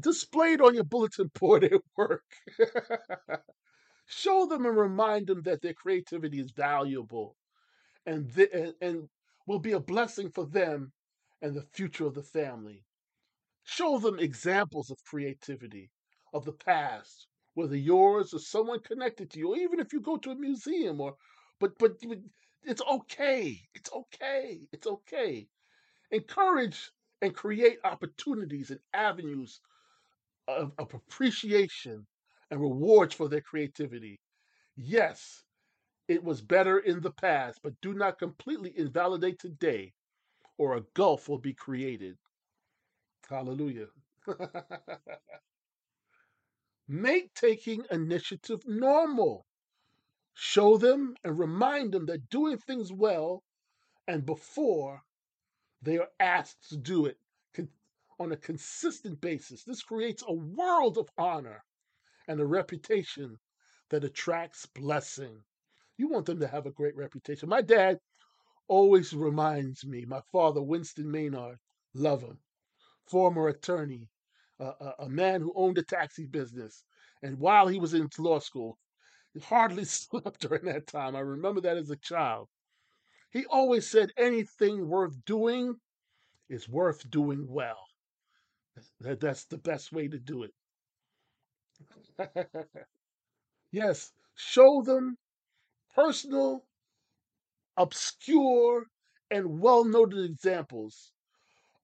Display 0.00 0.54
it 0.54 0.60
on 0.60 0.74
your 0.74 0.84
bulletin 0.84 1.30
board 1.38 1.64
at 1.64 1.72
work. 1.96 2.24
Show 4.06 4.46
them 4.46 4.64
and 4.64 4.76
remind 4.76 5.26
them 5.26 5.42
that 5.42 5.60
their 5.60 5.74
creativity 5.74 6.40
is 6.40 6.50
valuable 6.50 7.36
and, 8.06 8.34
th- 8.34 8.50
and, 8.52 8.74
and 8.80 9.08
will 9.46 9.58
be 9.58 9.72
a 9.72 9.80
blessing 9.80 10.30
for 10.30 10.46
them 10.46 10.92
and 11.42 11.54
the 11.54 11.66
future 11.72 12.06
of 12.06 12.14
the 12.14 12.22
family. 12.22 12.84
Show 13.64 13.98
them 13.98 14.20
examples 14.20 14.90
of 14.90 15.02
creativity 15.04 15.90
of 16.32 16.44
the 16.44 16.52
past, 16.52 17.26
whether 17.54 17.76
yours 17.76 18.32
or 18.32 18.38
someone 18.38 18.80
connected 18.80 19.30
to 19.32 19.40
you, 19.40 19.52
or 19.54 19.56
even 19.56 19.80
if 19.80 19.92
you 19.92 20.00
go 20.00 20.16
to 20.18 20.30
a 20.30 20.36
museum 20.36 21.00
or 21.00 21.16
but 21.58 21.76
but 21.78 22.00
it's 22.62 22.82
okay. 22.82 23.68
It's 23.74 23.90
okay. 23.92 24.68
It's 24.72 24.86
okay. 24.86 25.48
Encourage 26.10 26.92
and 27.22 27.34
create 27.34 27.80
opportunities 27.84 28.70
and 28.70 28.80
avenues 28.92 29.60
of, 30.48 30.72
of 30.78 30.94
appreciation 30.94 32.06
and 32.50 32.60
rewards 32.60 33.14
for 33.14 33.28
their 33.28 33.40
creativity. 33.40 34.20
Yes, 34.76 35.44
it 36.08 36.24
was 36.24 36.42
better 36.42 36.78
in 36.78 37.00
the 37.02 37.12
past, 37.12 37.60
but 37.62 37.80
do 37.82 37.94
not 37.94 38.18
completely 38.18 38.76
invalidate 38.78 39.38
today, 39.40 39.94
or 40.58 40.76
a 40.76 40.82
gulf 40.94 41.28
will 41.28 41.38
be 41.38 41.54
created. 41.54 42.18
Hallelujah. 43.28 43.88
Make 46.88 47.32
taking 47.34 47.84
initiative 47.90 48.60
normal. 48.66 49.46
Show 50.34 50.76
them 50.78 51.14
and 51.24 51.38
remind 51.38 51.92
them 51.92 52.06
that 52.06 52.28
doing 52.28 52.58
things 52.58 52.92
well 52.92 53.42
and 54.06 54.26
before 54.26 55.02
they 55.80 55.98
are 55.98 56.08
asked 56.20 56.68
to 56.70 56.76
do 56.76 57.06
it 57.06 57.18
on 58.18 58.32
a 58.32 58.36
consistent 58.36 59.20
basis. 59.20 59.64
This 59.64 59.82
creates 59.82 60.22
a 60.26 60.32
world 60.32 60.96
of 60.98 61.08
honor 61.18 61.64
and 62.28 62.40
a 62.40 62.46
reputation 62.46 63.38
that 63.90 64.04
attracts 64.04 64.66
blessing. 64.66 65.42
You 65.96 66.08
want 66.08 66.26
them 66.26 66.40
to 66.40 66.48
have 66.48 66.66
a 66.66 66.70
great 66.70 66.96
reputation. 66.96 67.48
My 67.48 67.62
dad 67.62 67.98
always 68.68 69.12
reminds 69.12 69.84
me, 69.84 70.04
my 70.04 70.20
father, 70.30 70.62
Winston 70.62 71.10
Maynard, 71.10 71.58
love 71.94 72.22
him, 72.22 72.38
former 73.08 73.48
attorney, 73.48 74.08
uh, 74.60 74.72
a, 74.80 75.04
a 75.04 75.08
man 75.08 75.40
who 75.40 75.52
owned 75.56 75.78
a 75.78 75.82
taxi 75.82 76.26
business. 76.26 76.84
And 77.22 77.38
while 77.38 77.68
he 77.68 77.78
was 77.78 77.94
in 77.94 78.08
law 78.18 78.38
school, 78.40 78.78
he 79.34 79.40
hardly 79.40 79.84
slept 79.86 80.40
during 80.40 80.64
that 80.66 80.86
time. 80.86 81.16
I 81.16 81.20
remember 81.20 81.60
that 81.62 81.76
as 81.78 81.90
a 81.90 81.96
child. 81.96 82.48
He 83.30 83.46
always 83.46 83.88
said 83.90 84.12
anything 84.16 84.88
worth 84.88 85.24
doing 85.24 85.80
is 86.48 86.68
worth 86.68 87.10
doing 87.10 87.46
well. 87.48 87.86
That, 89.00 89.20
that's 89.20 89.44
the 89.46 89.58
best 89.58 89.92
way 89.92 90.08
to 90.08 90.18
do 90.18 90.44
it. 90.44 90.54
yes, 93.72 94.12
show 94.36 94.82
them 94.82 95.18
personal, 95.94 96.66
obscure, 97.76 98.86
and 99.30 99.60
well 99.60 99.84
noted 99.84 100.24
examples 100.24 101.12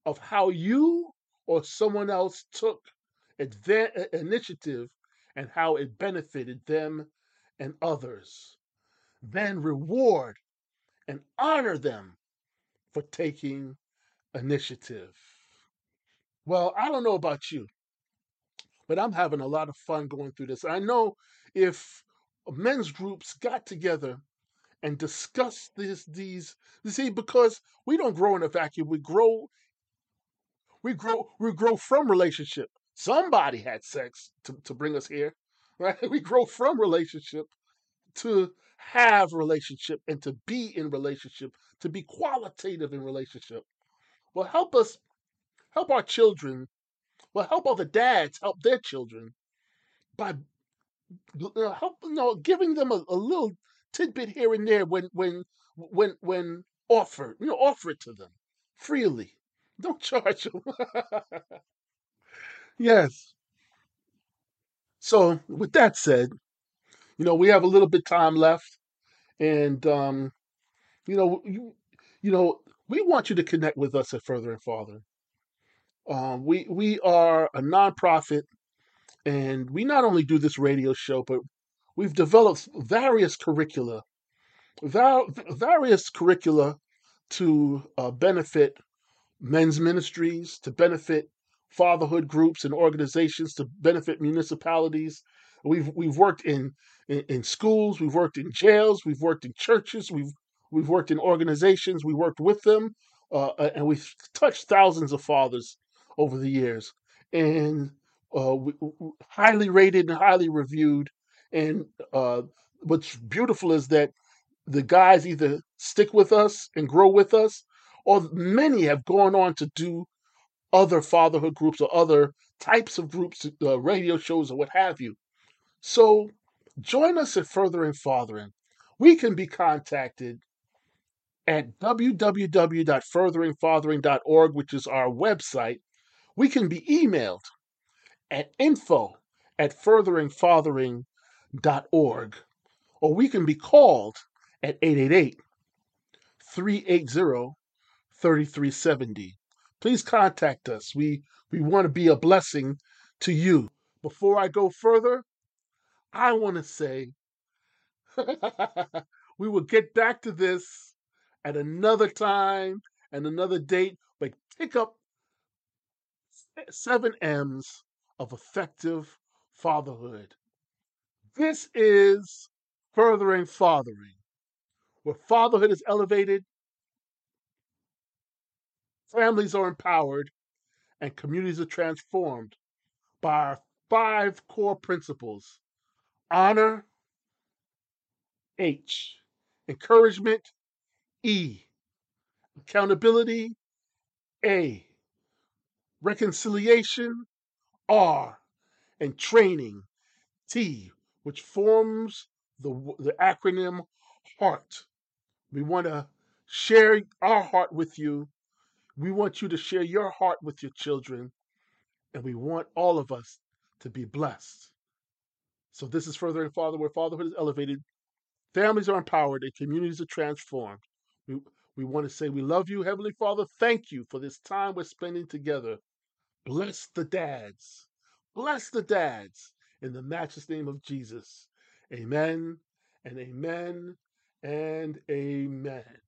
of 0.09 0.17
how 0.17 0.49
you 0.49 1.11
or 1.47 1.63
someone 1.63 2.09
else 2.09 2.47
took 2.53 2.81
initiative 3.39 4.89
and 5.37 5.51
how 5.55 5.77
it 5.77 5.99
benefited 5.99 6.61
them 6.67 7.07
and 7.61 7.75
others. 7.83 8.57
Then 9.23 9.61
reward 9.61 10.37
and 11.09 11.21
honor 11.39 11.77
them 11.77 12.17
for 12.95 13.03
taking 13.03 13.77
initiative. 14.35 15.15
Well, 16.47 16.73
I 16.79 16.89
don't 16.89 17.05
know 17.05 17.15
about 17.15 17.51
you, 17.51 17.67
but 18.89 18.99
I'm 18.99 19.13
having 19.13 19.41
a 19.41 19.47
lot 19.47 19.69
of 19.69 19.77
fun 19.77 20.09
going 20.09 20.33
through 20.33 20.47
this. 20.47 20.65
I 20.65 20.79
know 20.79 21.17
if 21.55 22.03
men's 22.51 22.91
groups 22.91 23.35
got 23.35 23.67
together 23.67 24.17
and 24.83 24.97
discussed 24.97 25.73
this, 25.77 26.07
these, 26.07 26.57
you 26.83 26.91
see, 26.91 27.11
because 27.11 27.61
we 27.85 27.99
don't 27.99 28.17
grow 28.17 28.37
in 28.37 28.43
a 28.43 28.49
vacuum, 28.49 28.89
we 28.89 28.99
grow, 28.99 29.51
we 30.89 30.95
grow, 30.95 31.29
we 31.39 31.53
grow 31.53 31.77
from 31.77 32.11
relationship. 32.11 32.71
Somebody 32.95 33.59
had 33.59 33.85
sex 33.85 34.31
to, 34.45 34.57
to 34.65 34.73
bring 34.73 34.97
us 34.97 35.07
here, 35.07 35.35
right? 35.79 36.11
We 36.11 36.19
grow 36.19 36.47
from 36.47 36.81
relationship 36.81 37.45
to 38.17 38.51
have 38.79 39.35
relationship 39.35 40.01
and 40.09 40.23
to 40.23 40.33
be 40.47 40.73
in 40.75 40.89
relationship, 40.89 41.53
to 41.81 41.91
be 41.91 42.05
qualitative 42.05 42.95
in 42.95 43.03
relationship. 43.03 43.65
Well, 44.33 44.47
help 44.47 44.75
us, 44.75 44.97
help 45.73 45.91
our 45.91 46.03
children, 46.03 46.69
well, 47.35 47.47
help 47.47 47.67
all 47.67 47.75
the 47.75 47.85
dads 47.85 48.39
help 48.41 48.63
their 48.63 48.79
children 48.79 49.35
by 50.17 50.33
uh, 51.39 51.73
help, 51.73 51.97
you 52.03 52.15
know, 52.15 52.35
giving 52.35 52.73
them 52.73 52.93
a, 52.93 53.05
a 53.11 53.15
little 53.15 53.53
tidbit 53.93 54.31
here 54.31 54.55
and 54.55 54.67
there 54.67 54.87
when, 54.87 55.11
when, 55.13 55.45
when, 55.77 56.15
when 56.21 56.65
offered, 56.89 57.37
you 57.41 57.47
know, 57.47 57.57
offer 57.57 57.91
it 57.91 58.01
to 58.01 58.15
them 58.15 58.31
freely. 58.79 59.38
Don't 59.81 60.01
charge 60.01 60.45
them. 60.45 60.63
yes. 62.79 63.35
So, 64.99 65.39
with 65.49 65.73
that 65.73 65.97
said, 65.97 66.31
you 67.19 67.25
know, 67.25 67.35
we 67.35 67.49
have 67.49 67.63
a 67.63 67.69
little 67.69 67.89
bit 67.89 68.05
time 68.05 68.35
left, 68.35 68.79
and 69.39 69.85
um, 69.87 70.33
you 71.07 71.17
know, 71.17 71.41
you, 71.45 71.75
you 72.23 72.31
know, 72.31 72.59
we 72.89 73.03
want 73.03 73.31
you 73.31 73.37
to 73.37 73.45
connect 73.45 73.77
with 73.77 73.95
us 73.95 74.13
at 74.15 74.25
Furthering 74.25 74.59
Fathering. 74.59 75.03
Um, 76.09 76.45
we 76.45 76.67
we 76.69 76.99
are 77.01 77.49
a 77.55 77.61
nonprofit, 77.61 78.43
and 79.25 79.71
we 79.71 79.85
not 79.85 80.05
only 80.05 80.25
do 80.25 80.39
this 80.39 80.59
radio 80.59 80.93
show, 80.93 81.23
but 81.23 81.41
we've 81.97 82.15
developed 82.15 82.69
various 82.75 83.37
curricula, 83.37 84.03
var- 84.83 85.27
various 85.51 86.11
curricula 86.11 86.77
to 87.31 87.83
uh, 87.99 88.11
benefit 88.11 88.77
men's 89.41 89.81
ministries, 89.81 90.59
to 90.61 90.71
benefit 90.71 91.29
fatherhood 91.71 92.27
groups 92.29 92.65
and 92.65 92.75
organizations, 92.75 93.55
to 93.55 93.67
benefit 93.81 94.21
municipalities. 94.21 95.23
We've 95.65 95.91
we've 95.95 96.17
worked 96.17 96.45
in, 96.45 96.73
in 97.09 97.25
in 97.29 97.43
schools, 97.43 98.01
we've 98.01 98.15
worked 98.15 98.39
in 98.39 98.51
jails, 98.53 99.05
we've 99.05 99.21
worked 99.21 99.45
in 99.45 99.53
churches, 99.57 100.11
we've 100.11 100.33
we've 100.71 100.89
worked 100.89 101.11
in 101.11 101.19
organizations, 101.19 102.05
we 102.05 102.15
worked 102.15 102.41
with 102.41 102.63
them, 102.63 102.95
uh, 103.33 103.51
and 103.75 103.87
we've 103.87 104.09
touched 104.35 104.69
thousands 104.69 105.13
of 105.13 105.23
fathers 105.23 105.77
over 106.17 106.39
the 106.39 106.51
years, 106.51 106.93
and 107.33 107.91
uh, 108.37 108.55
we, 108.55 108.73
highly 109.29 109.71
rated 109.71 110.09
and 110.09 110.19
highly 110.19 110.49
reviewed. 110.49 111.09
And 111.53 111.87
uh, 112.13 112.43
what's 112.83 113.17
beautiful 113.17 113.73
is 113.73 113.89
that 113.89 114.11
the 114.67 114.83
guys 114.83 115.27
either 115.27 115.61
stick 115.79 116.13
with 116.13 116.33
us 116.33 116.69
and 116.77 116.89
grow 116.89 117.09
with 117.09 117.33
us, 117.33 117.65
or 118.09 118.27
many 118.33 118.83
have 118.85 119.05
gone 119.05 119.35
on 119.35 119.55
to 119.55 119.67
do 119.75 120.07
other 120.73 121.03
fatherhood 121.03 121.55
groups 121.55 121.83
or 121.83 121.95
other 121.95 122.33
types 122.59 122.97
of 122.97 123.11
groups, 123.11 123.47
uh, 123.63 123.79
radio 123.79 124.17
shows, 124.17 124.51
or 124.51 124.57
what 124.57 124.71
have 124.73 124.99
you. 124.99 125.15
So 125.83 126.31
join 126.81 127.19
us 127.19 127.37
at 127.37 127.47
Furthering 127.47 127.93
Fathering. 127.93 128.55
We 128.99 129.17
can 129.17 129.35
be 129.35 129.47
contacted 129.47 130.41
at 131.47 131.79
www.furtheringfathering.org, 131.81 134.55
which 134.55 134.73
is 134.73 134.87
our 134.87 135.11
website. 135.11 135.81
We 136.35 136.49
can 136.49 136.67
be 136.67 136.81
emailed 136.91 137.45
at 138.31 138.53
info 138.59 139.19
at 139.59 139.79
furtheringfathering.org, 139.79 142.37
or 143.03 143.15
we 143.15 143.29
can 143.29 143.45
be 143.45 143.55
called 143.55 144.17
at 144.63 144.79
888 144.81 145.43
380 146.55 147.58
3370. 148.21 149.39
Please 149.81 150.03
contact 150.03 150.69
us. 150.69 150.95
We, 150.95 151.23
we 151.51 151.61
want 151.61 151.85
to 151.85 151.89
be 151.89 152.09
a 152.09 152.17
blessing 152.17 152.79
to 153.21 153.33
you. 153.33 153.69
Before 154.03 154.39
I 154.39 154.49
go 154.49 154.71
further, 154.71 155.23
I 156.13 156.33
want 156.33 156.57
to 156.57 156.63
say 156.63 157.13
we 159.39 159.49
will 159.49 159.63
get 159.63 159.95
back 159.95 160.23
to 160.23 160.33
this 160.33 160.95
at 161.45 161.57
another 161.57 162.09
time 162.09 162.81
and 163.13 163.27
another 163.27 163.59
date, 163.59 163.97
but 164.19 164.33
pick 164.59 164.77
up 164.77 164.95
seven 166.71 167.15
M's 167.23 167.85
of 168.19 168.33
effective 168.33 169.19
fatherhood. 169.55 170.35
This 171.35 171.69
is 171.75 172.49
Furthering 172.95 173.47
Fathering, 173.47 174.17
where 175.05 175.15
fatherhood 175.15 175.71
is 175.71 175.83
elevated, 175.87 176.45
families 179.13 179.55
are 179.55 179.69
empowered, 179.69 180.31
and 181.01 181.15
communities 181.17 181.61
are 181.61 181.67
transformed 181.67 182.57
by 183.21 183.33
our 183.33 183.61
five 183.89 184.47
core 184.49 184.77
principles 184.77 185.61
honor, 186.31 186.85
H, 188.59 189.17
encouragement, 189.69 190.53
E, 191.23 191.61
accountability, 192.59 193.55
A, 194.45 194.87
reconciliation, 196.03 197.25
R, 197.89 198.39
and 199.01 199.17
training, 199.17 199.83
T, 200.49 200.91
which 201.23 201.41
forms 201.41 202.29
the, 202.61 202.71
the 202.99 203.15
acronym 203.21 203.87
HEART. 204.39 204.85
We 205.53 205.63
want 205.63 205.87
to 205.87 206.07
share 206.47 207.03
our 207.23 207.43
heart 207.43 207.73
with 207.73 207.99
you. 207.99 208.29
We 208.99 209.13
want 209.13 209.41
you 209.41 209.49
to 209.49 209.57
share 209.57 209.83
your 209.83 210.11
heart 210.11 210.39
with 210.43 210.61
your 210.63 210.73
children, 210.75 211.31
and 212.15 212.25
we 212.25 212.35
want 212.35 212.67
all 212.75 212.99
of 212.99 213.13
us 213.13 213.39
to 213.81 213.91
be 213.91 214.05
blessed. 214.05 214.71
So, 215.73 215.87
this 215.87 216.09
is 216.09 216.17
Furthering 216.17 216.51
Father, 216.51 216.77
where 216.77 216.91
fatherhood 216.91 217.29
is 217.29 217.35
elevated, 217.39 217.81
families 218.55 218.89
are 218.89 218.99
empowered, 218.99 219.45
and 219.45 219.55
communities 219.55 220.01
are 220.01 220.07
transformed. 220.07 220.81
We, 221.29 221.37
we 221.77 221.85
want 221.85 222.09
to 222.09 222.15
say, 222.15 222.29
We 222.29 222.43
love 222.43 222.69
you, 222.69 222.83
Heavenly 222.83 223.13
Father. 223.13 223.47
Thank 223.61 223.93
you 223.93 224.05
for 224.11 224.19
this 224.19 224.39
time 224.41 224.75
we're 224.75 224.83
spending 224.85 225.29
together. 225.29 225.79
Bless 226.45 226.89
the 226.95 227.05
dads. 227.05 227.87
Bless 228.35 228.71
the 228.71 228.83
dads 228.83 229.53
in 229.81 229.93
the 229.93 230.03
matchless 230.03 230.49
name 230.49 230.67
of 230.67 230.83
Jesus. 230.83 231.47
Amen 231.93 232.59
and 233.05 233.19
amen 233.19 233.97
and 234.43 234.99
amen. 235.11 236.08